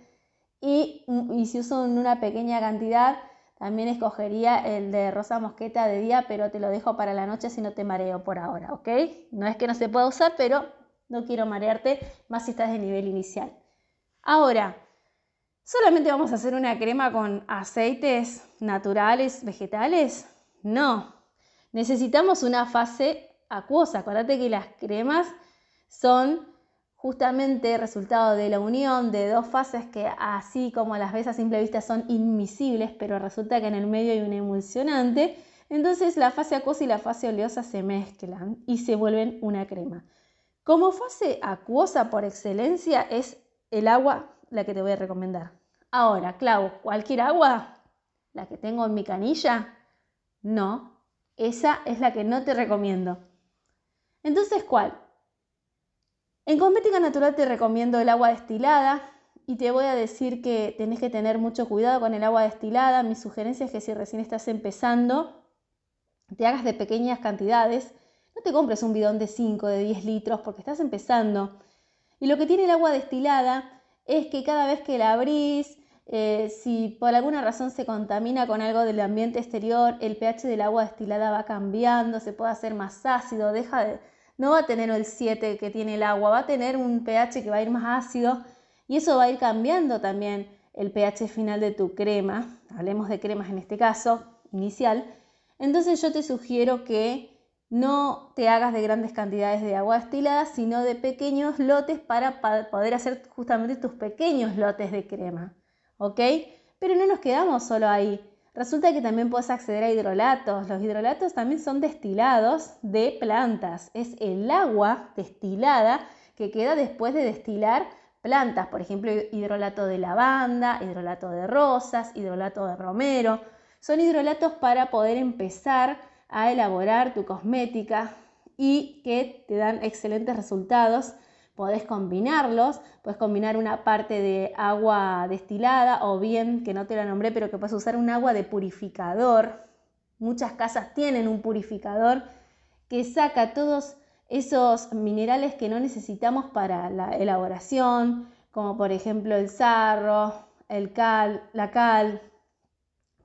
Mm, 1.06 1.32
y, 1.38 1.46
si 1.46 1.60
uso 1.60 1.82
una 1.82 2.20
pequeña 2.20 2.60
cantidad, 2.60 3.18
también 3.58 3.88
escogería 3.88 4.58
el 4.58 4.90
de 4.92 5.10
rosa 5.10 5.38
mosqueta 5.38 5.86
de 5.86 6.00
día, 6.00 6.24
pero 6.26 6.50
te 6.50 6.58
lo 6.58 6.68
dejo 6.68 6.96
para 6.96 7.14
la 7.14 7.26
noche 7.26 7.50
si 7.50 7.60
no 7.60 7.72
te 7.72 7.84
mareo 7.84 8.24
por 8.24 8.38
ahora, 8.38 8.72
¿ok? 8.72 8.88
No 9.30 9.46
es 9.46 9.56
que 9.56 9.66
no 9.66 9.74
se 9.74 9.88
pueda 9.88 10.06
usar, 10.06 10.34
pero 10.36 10.66
no 11.08 11.24
quiero 11.24 11.46
marearte 11.46 12.00
más 12.28 12.46
si 12.46 12.52
estás 12.52 12.72
de 12.72 12.78
nivel 12.78 13.06
inicial. 13.06 13.52
Ahora, 14.22 14.76
¿solamente 15.64 16.10
vamos 16.10 16.30
a 16.30 16.36
hacer 16.36 16.54
una 16.54 16.78
crema 16.78 17.12
con 17.12 17.44
aceites 17.48 18.44
naturales, 18.60 19.44
vegetales? 19.44 20.26
No. 20.62 21.14
Necesitamos 21.72 22.42
una 22.42 22.66
fase 22.66 23.28
acuosa. 23.48 24.00
Acuérdate 24.00 24.38
que 24.38 24.48
las 24.48 24.66
cremas 24.78 25.26
son 25.88 26.54
justamente 27.04 27.76
resultado 27.76 28.34
de 28.34 28.48
la 28.48 28.60
unión 28.60 29.12
de 29.12 29.28
dos 29.28 29.46
fases 29.46 29.84
que 29.86 30.08
así 30.18 30.72
como 30.72 30.96
las 30.96 31.12
ves 31.12 31.26
a 31.26 31.34
simple 31.34 31.60
vista 31.60 31.82
son 31.82 32.04
invisibles, 32.08 32.92
pero 32.98 33.18
resulta 33.18 33.60
que 33.60 33.66
en 33.66 33.74
el 33.74 33.86
medio 33.86 34.12
hay 34.12 34.22
un 34.22 34.32
emulsionante, 34.32 35.36
entonces 35.68 36.16
la 36.16 36.30
fase 36.30 36.54
acuosa 36.54 36.84
y 36.84 36.86
la 36.86 36.98
fase 36.98 37.28
oleosa 37.28 37.62
se 37.62 37.82
mezclan 37.82 38.56
y 38.66 38.78
se 38.78 38.96
vuelven 38.96 39.38
una 39.42 39.66
crema. 39.66 40.06
Como 40.62 40.92
fase 40.92 41.38
acuosa 41.42 42.08
por 42.08 42.24
excelencia 42.24 43.02
es 43.02 43.36
el 43.70 43.86
agua 43.86 44.33
la 44.54 44.64
que 44.64 44.74
te 44.74 44.82
voy 44.82 44.92
a 44.92 44.96
recomendar. 44.96 45.52
Ahora, 45.90 46.36
Clau, 46.36 46.80
¿cualquier 46.82 47.20
agua? 47.20 47.76
¿La 48.32 48.46
que 48.46 48.56
tengo 48.56 48.86
en 48.86 48.94
mi 48.94 49.04
canilla? 49.04 49.76
No, 50.42 51.00
esa 51.36 51.80
es 51.84 52.00
la 52.00 52.12
que 52.12 52.24
no 52.24 52.44
te 52.44 52.54
recomiendo. 52.54 53.18
Entonces, 54.22 54.64
¿cuál? 54.64 54.98
En 56.46 56.58
cosmética 56.58 57.00
natural 57.00 57.34
te 57.34 57.46
recomiendo 57.46 57.98
el 57.98 58.08
agua 58.08 58.28
destilada 58.28 59.02
y 59.46 59.56
te 59.56 59.70
voy 59.70 59.84
a 59.84 59.94
decir 59.94 60.42
que 60.42 60.74
tenés 60.76 61.00
que 61.00 61.10
tener 61.10 61.38
mucho 61.38 61.68
cuidado 61.68 62.00
con 62.00 62.14
el 62.14 62.24
agua 62.24 62.42
destilada. 62.42 63.02
Mi 63.02 63.14
sugerencia 63.14 63.66
es 63.66 63.72
que 63.72 63.80
si 63.80 63.92
recién 63.94 64.20
estás 64.20 64.48
empezando, 64.48 65.44
te 66.36 66.46
hagas 66.46 66.64
de 66.64 66.74
pequeñas 66.74 67.18
cantidades. 67.18 67.94
No 68.34 68.42
te 68.42 68.52
compres 68.52 68.82
un 68.82 68.92
bidón 68.92 69.18
de 69.18 69.26
5, 69.26 69.66
de 69.66 69.78
10 69.78 70.04
litros 70.04 70.40
porque 70.40 70.60
estás 70.60 70.80
empezando. 70.80 71.60
Y 72.20 72.26
lo 72.26 72.36
que 72.36 72.46
tiene 72.46 72.64
el 72.64 72.70
agua 72.70 72.90
destilada 72.90 73.73
es 74.06 74.26
que 74.26 74.44
cada 74.44 74.66
vez 74.66 74.80
que 74.80 74.98
la 74.98 75.12
abrís, 75.12 75.78
eh, 76.06 76.50
si 76.62 76.96
por 77.00 77.14
alguna 77.14 77.42
razón 77.42 77.70
se 77.70 77.86
contamina 77.86 78.46
con 78.46 78.60
algo 78.60 78.80
del 78.80 79.00
ambiente 79.00 79.38
exterior, 79.38 79.96
el 80.00 80.16
pH 80.16 80.46
del 80.46 80.60
agua 80.60 80.84
destilada 80.84 81.30
va 81.30 81.44
cambiando, 81.44 82.20
se 82.20 82.32
puede 82.32 82.52
hacer 82.52 82.74
más 82.74 83.04
ácido, 83.06 83.52
deja 83.52 83.84
de, 83.84 84.00
no 84.36 84.50
va 84.50 84.60
a 84.60 84.66
tener 84.66 84.90
el 84.90 85.06
7 85.06 85.56
que 85.56 85.70
tiene 85.70 85.94
el 85.94 86.02
agua, 86.02 86.30
va 86.30 86.38
a 86.40 86.46
tener 86.46 86.76
un 86.76 87.04
pH 87.04 87.42
que 87.42 87.50
va 87.50 87.56
a 87.56 87.62
ir 87.62 87.70
más 87.70 88.06
ácido 88.06 88.44
y 88.86 88.96
eso 88.98 89.16
va 89.16 89.24
a 89.24 89.30
ir 89.30 89.38
cambiando 89.38 90.00
también 90.00 90.48
el 90.74 90.90
pH 90.90 91.28
final 91.28 91.60
de 91.60 91.70
tu 91.70 91.94
crema, 91.94 92.58
hablemos 92.76 93.08
de 93.08 93.20
cremas 93.20 93.48
en 93.48 93.58
este 93.58 93.78
caso, 93.78 94.24
inicial. 94.52 95.04
Entonces 95.58 96.02
yo 96.02 96.12
te 96.12 96.22
sugiero 96.22 96.84
que 96.84 97.33
no 97.70 98.32
te 98.36 98.48
hagas 98.48 98.72
de 98.72 98.82
grandes 98.82 99.12
cantidades 99.12 99.62
de 99.62 99.76
agua 99.76 99.98
destilada, 99.98 100.46
sino 100.46 100.82
de 100.82 100.94
pequeños 100.94 101.58
lotes 101.58 101.98
para 101.98 102.40
poder 102.70 102.94
hacer 102.94 103.22
justamente 103.28 103.76
tus 103.76 103.92
pequeños 103.92 104.56
lotes 104.56 104.92
de 104.92 105.06
crema. 105.06 105.54
¿Ok? 105.96 106.20
Pero 106.78 106.94
no 106.94 107.06
nos 107.06 107.20
quedamos 107.20 107.64
solo 107.64 107.88
ahí. 107.88 108.20
Resulta 108.54 108.92
que 108.92 109.02
también 109.02 109.30
puedes 109.30 109.50
acceder 109.50 109.82
a 109.82 109.90
hidrolatos. 109.90 110.68
Los 110.68 110.80
hidrolatos 110.80 111.34
también 111.34 111.60
son 111.60 111.80
destilados 111.80 112.74
de 112.82 113.16
plantas. 113.18 113.90
Es 113.94 114.14
el 114.20 114.48
agua 114.50 115.10
destilada 115.16 116.06
que 116.36 116.52
queda 116.52 116.76
después 116.76 117.14
de 117.14 117.24
destilar 117.24 117.88
plantas. 118.22 118.68
Por 118.68 118.80
ejemplo, 118.80 119.10
hidrolato 119.32 119.86
de 119.86 119.98
lavanda, 119.98 120.78
hidrolato 120.82 121.30
de 121.30 121.48
rosas, 121.48 122.12
hidrolato 122.14 122.66
de 122.66 122.76
romero. 122.76 123.40
Son 123.80 124.00
hidrolatos 124.00 124.52
para 124.52 124.90
poder 124.90 125.16
empezar 125.16 125.98
a 126.34 126.52
elaborar 126.52 127.14
tu 127.14 127.24
cosmética 127.24 128.14
y 128.56 129.00
que 129.02 129.44
te 129.48 129.56
dan 129.56 129.82
excelentes 129.82 130.36
resultados 130.36 131.14
Podés 131.54 131.84
combinarlos, 131.84 132.80
puedes 133.02 133.16
combinar 133.16 133.56
una 133.56 133.84
parte 133.84 134.20
de 134.20 134.52
agua 134.56 135.28
destilada 135.28 136.04
o 136.04 136.18
bien, 136.18 136.64
que 136.64 136.74
no 136.74 136.86
te 136.88 136.96
la 136.96 137.04
nombré, 137.04 137.30
pero 137.30 137.48
que 137.48 137.58
puedes 137.58 137.72
usar 137.72 137.96
un 137.96 138.10
agua 138.10 138.32
de 138.32 138.42
purificador. 138.42 139.60
Muchas 140.18 140.52
casas 140.54 140.94
tienen 140.94 141.28
un 141.28 141.42
purificador 141.42 142.24
que 142.88 143.04
saca 143.04 143.54
todos 143.54 143.96
esos 144.28 144.92
minerales 144.92 145.54
que 145.54 145.68
no 145.68 145.78
necesitamos 145.78 146.46
para 146.46 146.90
la 146.90 147.16
elaboración, 147.16 148.28
como 148.50 148.76
por 148.76 148.90
ejemplo 148.90 149.36
el 149.36 149.48
sarro, 149.48 150.34
el 150.68 150.92
cal, 150.92 151.48
la 151.52 151.70
cal, 151.70 152.20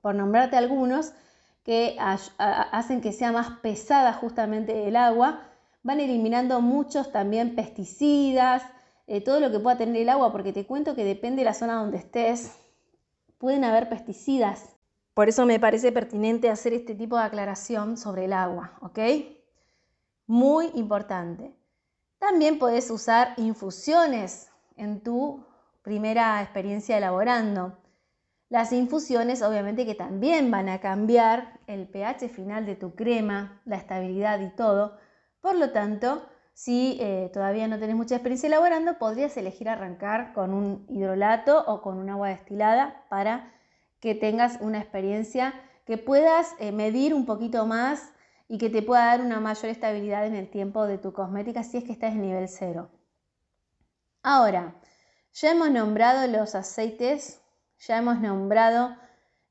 por 0.02 0.14
nombrarte 0.14 0.56
algunos, 0.56 1.14
que 1.64 1.96
hacen 1.98 3.00
que 3.00 3.12
sea 3.12 3.32
más 3.32 3.58
pesada 3.60 4.12
justamente 4.14 4.88
el 4.88 4.96
agua 4.96 5.46
van 5.82 6.00
eliminando 6.00 6.60
muchos 6.60 7.10
también 7.12 7.54
pesticidas, 7.54 8.62
eh, 9.06 9.20
todo 9.20 9.40
lo 9.40 9.50
que 9.50 9.58
pueda 9.58 9.78
tener 9.78 10.02
el 10.02 10.08
agua, 10.08 10.32
porque 10.32 10.52
te 10.52 10.66
cuento 10.66 10.94
que 10.94 11.04
depende 11.04 11.40
de 11.40 11.46
la 11.46 11.54
zona 11.54 11.74
donde 11.74 11.98
estés, 11.98 12.56
pueden 13.38 13.64
haber 13.64 13.88
pesticidas. 13.88 14.76
Por 15.14 15.28
eso 15.28 15.46
me 15.46 15.58
parece 15.58 15.92
pertinente 15.92 16.50
hacer 16.50 16.72
este 16.72 16.94
tipo 16.94 17.16
de 17.16 17.24
aclaración 17.24 17.96
sobre 17.96 18.26
el 18.26 18.32
agua, 18.32 18.78
¿ok? 18.80 18.98
Muy 20.26 20.70
importante. 20.74 21.54
También 22.18 22.58
puedes 22.58 22.90
usar 22.90 23.34
infusiones 23.38 24.50
en 24.76 25.02
tu 25.02 25.44
primera 25.82 26.40
experiencia 26.42 26.96
elaborando. 26.96 27.79
Las 28.50 28.72
infusiones 28.72 29.42
obviamente 29.42 29.86
que 29.86 29.94
también 29.94 30.50
van 30.50 30.68
a 30.68 30.80
cambiar 30.80 31.60
el 31.68 31.86
pH 31.86 32.28
final 32.28 32.66
de 32.66 32.74
tu 32.74 32.96
crema, 32.96 33.62
la 33.64 33.76
estabilidad 33.76 34.40
y 34.40 34.50
todo, 34.50 34.98
por 35.40 35.54
lo 35.54 35.70
tanto, 35.70 36.26
si 36.52 36.98
eh, 37.00 37.30
todavía 37.32 37.68
no 37.68 37.78
tenés 37.78 37.94
mucha 37.94 38.16
experiencia 38.16 38.48
elaborando, 38.48 38.98
podrías 38.98 39.36
elegir 39.36 39.68
arrancar 39.68 40.32
con 40.32 40.52
un 40.52 40.84
hidrolato 40.88 41.64
o 41.64 41.80
con 41.80 41.96
un 41.96 42.10
agua 42.10 42.28
destilada 42.28 43.06
para 43.08 43.54
que 44.00 44.16
tengas 44.16 44.58
una 44.60 44.80
experiencia 44.80 45.54
que 45.86 45.96
puedas 45.96 46.54
eh, 46.58 46.72
medir 46.72 47.14
un 47.14 47.26
poquito 47.26 47.66
más 47.66 48.12
y 48.48 48.58
que 48.58 48.68
te 48.68 48.82
pueda 48.82 49.06
dar 49.06 49.20
una 49.20 49.38
mayor 49.38 49.70
estabilidad 49.70 50.26
en 50.26 50.34
el 50.34 50.50
tiempo 50.50 50.86
de 50.88 50.98
tu 50.98 51.12
cosmética 51.12 51.62
si 51.62 51.76
es 51.76 51.84
que 51.84 51.92
estás 51.92 52.14
en 52.14 52.22
nivel 52.22 52.48
cero. 52.48 52.90
Ahora, 54.24 54.74
ya 55.32 55.52
hemos 55.52 55.70
nombrado 55.70 56.26
los 56.26 56.56
aceites, 56.56 57.39
ya 57.80 57.98
hemos 57.98 58.20
nombrado 58.20 58.96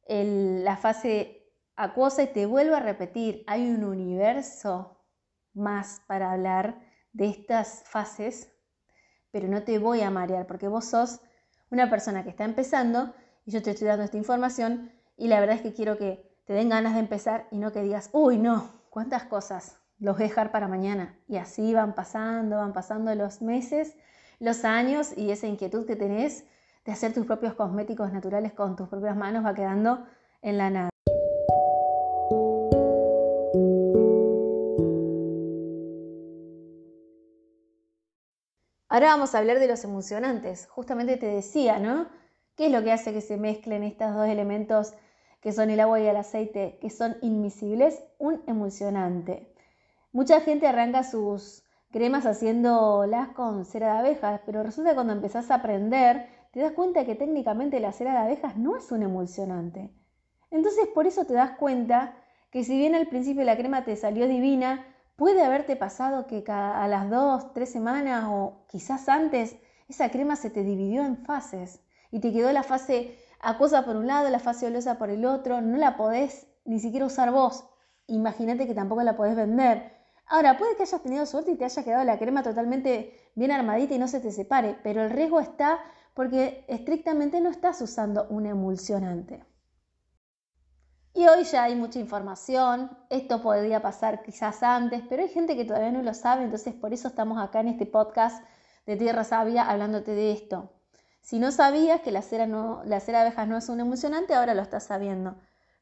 la 0.08 0.78
fase 0.78 1.54
acuosa 1.76 2.24
y 2.24 2.28
te 2.28 2.46
vuelvo 2.46 2.76
a 2.76 2.80
repetir, 2.80 3.44
hay 3.48 3.70
un 3.70 3.84
universo 3.84 4.98
más 5.54 6.02
para 6.08 6.32
hablar 6.32 6.80
de 7.14 7.28
estas 7.28 7.84
fases, 7.86 8.52
pero 9.32 9.48
no 9.48 9.64
te 9.64 9.80
voy 9.80 10.02
a 10.02 10.10
marear 10.10 10.48
porque 10.48 10.68
vos 10.68 10.86
sos 10.86 11.22
una 11.70 11.90
persona 11.90 12.24
que 12.24 12.30
está 12.30 12.46
empezando 12.46 13.14
y 13.46 13.52
yo 13.52 13.62
te 13.62 13.72
estoy 13.72 13.88
dando 13.88 14.04
esta 14.04 14.18
información 14.18 14.92
y 15.18 15.28
la 15.28 15.40
verdad 15.40 15.58
es 15.58 15.62
que 15.62 15.74
quiero 15.74 15.98
que 15.98 16.30
te 16.46 16.54
den 16.54 16.70
ganas 16.70 16.94
de 16.96 17.02
empezar 17.02 17.48
y 17.52 17.58
no 17.58 17.72
que 17.72 17.84
digas, 17.84 18.10
uy, 18.14 18.38
no, 18.38 18.72
cuántas 18.90 19.24
cosas, 19.24 19.78
los 20.00 20.16
voy 20.16 20.26
a 20.26 20.28
dejar 20.30 20.52
para 20.52 20.68
mañana. 20.68 21.20
Y 21.28 21.38
así 21.38 21.74
van 21.74 21.94
pasando, 21.94 22.58
van 22.58 22.74
pasando 22.74 23.14
los 23.14 23.42
meses, 23.42 23.96
los 24.40 24.66
años 24.66 25.16
y 25.16 25.30
esa 25.32 25.46
inquietud 25.46 25.86
que 25.86 25.96
tenés 25.96 26.46
de 26.90 26.94
hacer 26.94 27.14
tus 27.14 27.28
propios 27.28 27.54
cosméticos 27.54 28.12
naturales 28.12 28.52
con 28.54 28.76
tus 28.76 28.88
propias 28.88 29.16
manos 29.16 29.46
va 29.46 29.54
quedando 29.54 30.08
en 30.42 30.58
la 30.58 30.72
nada. 30.72 30.90
Ahora 38.88 39.10
vamos 39.10 39.36
a 39.36 39.38
hablar 39.38 39.60
de 39.60 39.68
los 39.68 39.84
emulsionantes. 39.84 40.68
Justamente 40.72 41.18
te 41.18 41.28
decía, 41.28 41.78
¿no? 41.78 42.08
¿Qué 42.56 42.66
es 42.66 42.72
lo 42.72 42.84
que 42.84 42.92
hace 42.92 43.14
que 43.14 43.22
se 43.22 43.38
mezclen 43.38 43.84
estos 43.84 44.16
dos 44.16 44.28
elementos 44.28 44.96
que 45.42 45.52
son 45.52 45.70
el 45.70 45.82
agua 45.82 46.00
y 46.00 46.08
el 46.08 46.18
aceite, 46.18 46.80
que 46.82 46.90
son 46.90 47.18
invisibles? 47.22 48.02
Un 48.18 48.42
emulsionante. 48.48 49.54
Mucha 50.12 50.42
gente 50.42 50.66
arranca 50.66 51.04
sus 51.04 51.64
cremas 51.92 52.26
haciéndolas 52.26 53.30
con 53.30 53.64
cera 53.64 53.94
de 53.94 54.00
abejas, 54.00 54.42
pero 54.44 54.64
resulta 54.64 54.90
que 54.90 54.96
cuando 54.96 55.14
empezás 55.14 55.52
a 55.52 55.56
aprender, 55.56 56.39
te 56.52 56.62
das 56.62 56.74
cuenta 56.74 57.06
que 57.06 57.16
técnicamente 57.16 57.80
la 57.80 57.92
cera 57.92 58.14
de 58.14 58.20
abejas 58.20 58.58
no 58.58 58.76
es 58.76 58.92
un 58.92 59.04
emulsionante. 59.04 59.94
Entonces 60.52 60.88
por 60.88 61.08
eso 61.08 61.26
te 61.26 61.34
das 61.34 61.52
cuenta 61.58 62.16
que 62.52 62.64
si 62.64 62.78
bien 62.78 62.96
al 62.96 63.08
principio 63.08 63.44
la 63.44 63.58
crema 63.58 63.84
te 63.84 63.96
salió 63.96 64.28
divina, 64.28 64.86
puede 65.16 65.44
haberte 65.44 65.76
pasado 65.76 66.26
que 66.26 66.44
a 66.48 66.88
las 66.88 67.10
dos, 67.10 67.54
tres 67.54 67.72
semanas 67.72 68.26
o 68.28 68.66
quizás 68.68 69.10
antes, 69.10 69.58
esa 69.88 70.10
crema 70.10 70.36
se 70.36 70.50
te 70.50 70.64
dividió 70.64 71.04
en 71.04 71.18
fases 71.18 71.82
y 72.12 72.20
te 72.20 72.32
quedó 72.32 72.52
la 72.52 72.64
fase 72.64 73.18
acuosa 73.40 73.86
por 73.86 73.96
un 73.96 74.08
lado, 74.08 74.30
la 74.30 74.40
fase 74.40 74.68
oleosa 74.68 74.98
por 74.98 75.10
el 75.10 75.26
otro, 75.26 75.62
no 75.62 75.78
la 75.78 75.98
podés 75.98 76.48
ni 76.66 76.80
siquiera 76.80 77.06
usar 77.06 77.32
vos. 77.32 77.66
Imagínate 78.08 78.66
que 78.66 78.74
tampoco 78.74 79.04
la 79.04 79.16
podés 79.16 79.36
vender. 79.36 79.94
Ahora, 80.26 80.58
puede 80.58 80.76
que 80.76 80.84
hayas 80.84 81.02
tenido 81.02 81.26
suerte 81.26 81.52
y 81.52 81.56
te 81.56 81.66
haya 81.66 81.84
quedado 81.84 82.04
la 82.04 82.20
crema 82.20 82.44
totalmente 82.44 83.14
bien 83.36 83.52
armadita 83.52 83.96
y 83.96 84.00
no 84.00 84.08
se 84.08 84.20
te 84.20 84.32
separe, 84.32 84.78
pero 84.84 85.04
el 85.04 85.10
riesgo 85.10 85.40
está 85.40 85.80
porque 86.20 86.66
estrictamente 86.68 87.40
no 87.40 87.50
estás 87.50 87.82
usando 87.82 88.28
un 88.30 88.46
emulsionante. 88.46 89.42
Y 91.14 91.26
hoy 91.26 91.46
ya 91.46 91.64
hay 91.64 91.78
mucha 91.78 91.98
información, 91.98 92.92
esto 93.10 93.42
podría 93.42 93.82
pasar 93.82 94.22
quizás 94.22 94.62
antes, 94.62 95.02
pero 95.08 95.22
hay 95.22 95.30
gente 95.30 95.56
que 95.56 95.64
todavía 95.64 95.94
no 95.94 96.04
lo 96.04 96.14
sabe, 96.14 96.44
entonces 96.44 96.74
por 96.74 96.92
eso 96.92 97.08
estamos 97.08 97.42
acá 97.42 97.62
en 97.62 97.70
este 97.70 97.86
podcast 97.86 98.44
de 98.86 98.98
Tierra 98.98 99.24
Sabia 99.24 99.70
hablándote 99.70 100.12
de 100.12 100.34
esto. 100.34 100.74
Si 101.22 101.40
no 101.40 101.54
sabías 101.54 102.02
que 102.02 102.12
la 102.12 102.22
cera, 102.22 102.48
no, 102.48 102.82
la 102.84 103.00
cera 103.00 103.20
de 103.20 103.28
abejas 103.28 103.48
no 103.48 103.56
es 103.56 103.70
un 103.70 103.80
emulsionante, 103.80 104.34
ahora 104.34 104.54
lo 104.54 104.62
estás 104.62 104.84
sabiendo. 104.84 105.38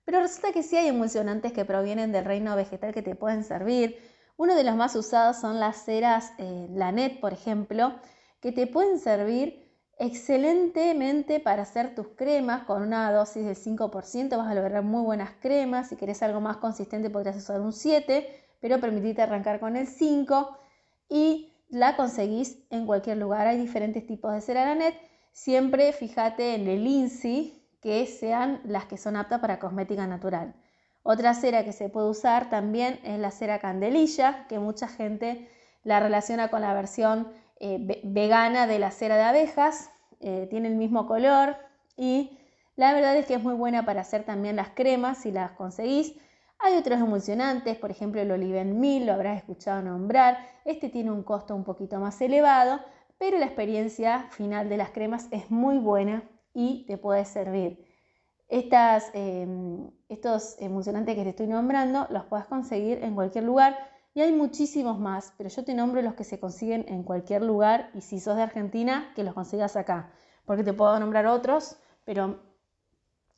Pero 0.05 0.19
resulta 0.19 0.51
que 0.51 0.61
sí 0.61 0.77
hay 0.77 0.89
emulsionantes 0.89 1.51
que 1.51 1.65
provienen 1.65 2.11
del 2.11 2.25
reino 2.25 2.55
vegetal 2.55 2.93
que 2.93 3.01
te 3.01 3.15
pueden 3.15 3.43
servir. 3.43 3.97
Uno 4.37 4.53
de 4.53 4.63
los 4.63 4.75
más 4.75 4.95
usados 4.95 5.37
son 5.37 5.59
las 5.59 5.77
ceras 5.77 6.31
eh, 6.37 6.67
Lanet, 6.69 7.19
por 7.21 7.33
ejemplo, 7.33 7.95
que 8.39 8.51
te 8.51 8.67
pueden 8.67 8.99
servir 8.99 9.66
excelentemente 9.99 11.39
para 11.39 11.63
hacer 11.63 11.95
tus 11.95 12.09
cremas 12.09 12.63
con 12.63 12.81
una 12.81 13.11
dosis 13.11 13.45
del 13.45 13.55
5%. 13.55 14.37
Vas 14.37 14.47
a 14.47 14.55
lograr 14.55 14.83
muy 14.83 15.03
buenas 15.03 15.31
cremas. 15.41 15.89
Si 15.89 15.95
querés 15.95 16.21
algo 16.21 16.39
más 16.39 16.57
consistente 16.57 17.09
podrías 17.09 17.37
usar 17.37 17.61
un 17.61 17.73
7, 17.73 18.27
pero 18.59 18.79
permitite 18.79 19.21
arrancar 19.21 19.59
con 19.59 19.75
el 19.75 19.87
5 19.87 20.57
y 21.09 21.53
la 21.69 21.95
conseguís 21.95 22.59
en 22.69 22.85
cualquier 22.85 23.17
lugar. 23.17 23.47
Hay 23.47 23.57
diferentes 23.59 24.05
tipos 24.05 24.33
de 24.33 24.41
cera 24.41 24.65
Lanet. 24.65 24.95
Siempre 25.31 25.91
fíjate 25.93 26.55
en 26.55 26.67
el 26.67 26.85
INSI 26.85 27.63
que 27.81 28.05
sean 28.05 28.61
las 28.65 28.85
que 28.85 28.97
son 28.97 29.15
aptas 29.15 29.39
para 29.39 29.59
cosmética 29.59 30.07
natural. 30.07 30.55
Otra 31.03 31.33
cera 31.33 31.63
que 31.63 31.71
se 31.71 31.89
puede 31.89 32.09
usar 32.09 32.49
también 32.49 32.99
es 33.03 33.19
la 33.19 33.31
cera 33.31 33.59
candelilla, 33.59 34.45
que 34.47 34.59
mucha 34.59 34.87
gente 34.87 35.47
la 35.83 35.99
relaciona 35.99 36.49
con 36.49 36.61
la 36.61 36.73
versión 36.73 37.29
eh, 37.59 38.01
vegana 38.03 38.67
de 38.67 38.79
la 38.79 38.91
cera 38.91 39.17
de 39.17 39.23
abejas, 39.23 39.89
eh, 40.19 40.47
tiene 40.49 40.67
el 40.67 40.75
mismo 40.75 41.07
color 41.07 41.55
y 41.95 42.37
la 42.75 42.93
verdad 42.93 43.15
es 43.17 43.25
que 43.25 43.35
es 43.35 43.43
muy 43.43 43.55
buena 43.55 43.85
para 43.85 44.01
hacer 44.01 44.23
también 44.23 44.55
las 44.55 44.69
cremas 44.69 45.19
si 45.19 45.31
las 45.31 45.51
conseguís. 45.51 46.15
Hay 46.59 46.75
otros 46.75 46.99
emulsionantes, 46.99 47.77
por 47.77 47.91
ejemplo 47.91 48.21
el 48.21 48.31
Oliven 48.31 48.79
Mil, 48.79 49.05
lo 49.05 49.13
habrás 49.13 49.37
escuchado 49.37 49.81
nombrar. 49.81 50.37
Este 50.65 50.89
tiene 50.89 51.11
un 51.11 51.23
costo 51.23 51.55
un 51.55 51.63
poquito 51.63 51.99
más 51.99 52.19
elevado, 52.21 52.79
pero 53.17 53.39
la 53.39 53.45
experiencia 53.45 54.27
final 54.31 54.69
de 54.69 54.77
las 54.77 54.91
cremas 54.91 55.27
es 55.31 55.49
muy 55.49 55.77
buena 55.77 56.23
y 56.53 56.85
te 56.87 56.97
puede 56.97 57.25
servir. 57.25 57.85
Estas, 58.49 59.11
em, 59.13 59.89
estos 60.09 60.55
emulsionantes 60.59 61.15
que 61.15 61.23
te 61.23 61.29
estoy 61.29 61.47
nombrando 61.47 62.07
los 62.09 62.25
puedes 62.25 62.45
conseguir 62.45 63.03
en 63.03 63.15
cualquier 63.15 63.43
lugar 63.43 63.75
y 64.17 64.21
hay 64.21 64.31
muchísimos 64.31 64.97
más, 64.97 65.31
pero 65.37 65.47
yo 65.47 65.63
te 65.63 65.75
nombro 65.75 66.01
los 66.01 66.15
que 66.15 66.23
se 66.23 66.39
consiguen 66.39 66.85
en 66.87 67.03
cualquier 67.03 67.43
lugar 67.43 67.91
y 67.93 68.01
si 68.01 68.19
sos 68.19 68.35
de 68.35 68.41
Argentina, 68.41 69.11
que 69.15 69.23
los 69.23 69.35
consigas 69.35 69.75
acá, 69.75 70.09
porque 70.43 70.63
te 70.63 70.73
puedo 70.73 70.99
nombrar 70.99 71.27
otros, 71.27 71.77
pero 72.03 72.39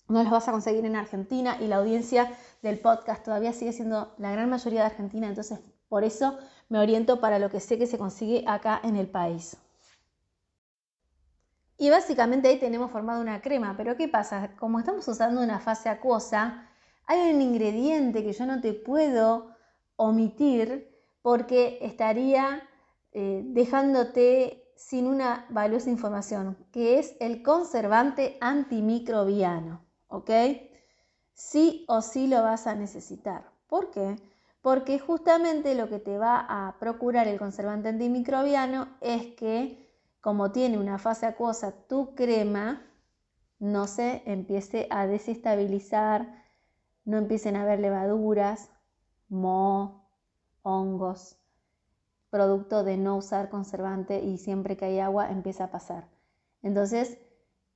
no 0.08 0.24
los 0.24 0.32
vas 0.32 0.48
a 0.48 0.54
conseguir 0.54 0.86
en 0.86 0.96
Argentina 0.96 1.58
y 1.60 1.68
la 1.68 1.76
audiencia 1.76 2.32
del 2.62 2.80
podcast 2.80 3.26
todavía 3.26 3.52
sigue 3.52 3.74
siendo 3.74 4.16
la 4.20 4.32
gran 4.32 4.50
mayoría 4.50 4.80
de 4.80 4.86
Argentina, 4.86 5.28
entonces 5.28 5.60
por 5.90 6.06
eso 6.06 6.40
me 6.70 6.80
oriento 6.80 7.20
para 7.20 7.40
lo 7.40 7.50
que 7.50 7.60
sé 7.60 7.78
que 7.78 7.86
se 7.86 7.98
consigue 7.98 8.46
acá 8.48 8.80
en 8.82 8.96
el 8.96 9.10
país. 9.10 9.58
Y 11.78 11.90
básicamente 11.90 12.48
ahí 12.48 12.58
tenemos 12.58 12.90
formado 12.90 13.20
una 13.20 13.42
crema, 13.42 13.74
pero 13.76 13.98
¿qué 13.98 14.08
pasa? 14.08 14.52
Como 14.58 14.80
estamos 14.80 15.06
usando 15.10 15.42
una 15.42 15.60
fase 15.60 15.90
acuosa, 15.90 16.70
hay 17.06 17.34
un 17.34 17.42
ingrediente 17.42 18.24
que 18.24 18.32
yo 18.32 18.46
no 18.46 18.62
te 18.62 18.72
puedo 18.72 19.59
omitir 20.00 20.90
porque 21.22 21.78
estaría 21.82 22.64
eh, 23.12 23.42
dejándote 23.44 24.64
sin 24.78 25.08
una 25.08 25.46
valiosa 25.50 25.90
información, 25.90 26.58
que 26.72 27.00
es 27.00 27.18
el 27.20 27.44
conservante 27.44 28.38
antimicrobiano, 28.40 29.86
¿ok? 30.08 30.32
Sí 31.34 31.84
o 31.90 32.02
sí 32.02 32.28
lo 32.28 32.42
vas 32.42 32.66
a 32.66 32.76
necesitar. 32.76 33.52
¿Por 33.68 33.92
qué? 33.92 34.16
Porque 34.62 35.00
justamente 35.00 35.76
lo 35.76 35.90
que 35.90 36.00
te 36.00 36.18
va 36.18 36.46
a 36.48 36.80
procurar 36.80 37.28
el 37.28 37.38
conservante 37.38 37.90
antimicrobiano 37.90 38.88
es 39.02 39.36
que 39.36 39.86
como 40.22 40.52
tiene 40.54 40.78
una 40.78 40.98
fase 40.98 41.26
acuosa 41.26 41.74
tu 41.88 42.16
crema, 42.16 42.82
no 43.60 43.88
se 43.88 44.24
empiece 44.26 44.88
a 44.92 45.08
desestabilizar, 45.08 46.46
no 47.04 47.18
empiecen 47.18 47.58
a 47.58 47.64
haber 47.64 47.80
levaduras, 47.80 48.70
moho, 49.30 50.04
hongos, 50.64 51.38
producto 52.30 52.84
de 52.84 52.98
no 52.98 53.18
usar 53.18 53.50
conservante 53.50 54.24
y 54.24 54.38
siempre 54.38 54.78
que 54.78 54.86
hay 54.86 55.00
agua 55.00 55.32
empieza 55.32 55.66
a 55.66 55.72
pasar. 55.72 56.08
Entonces, 56.62 57.18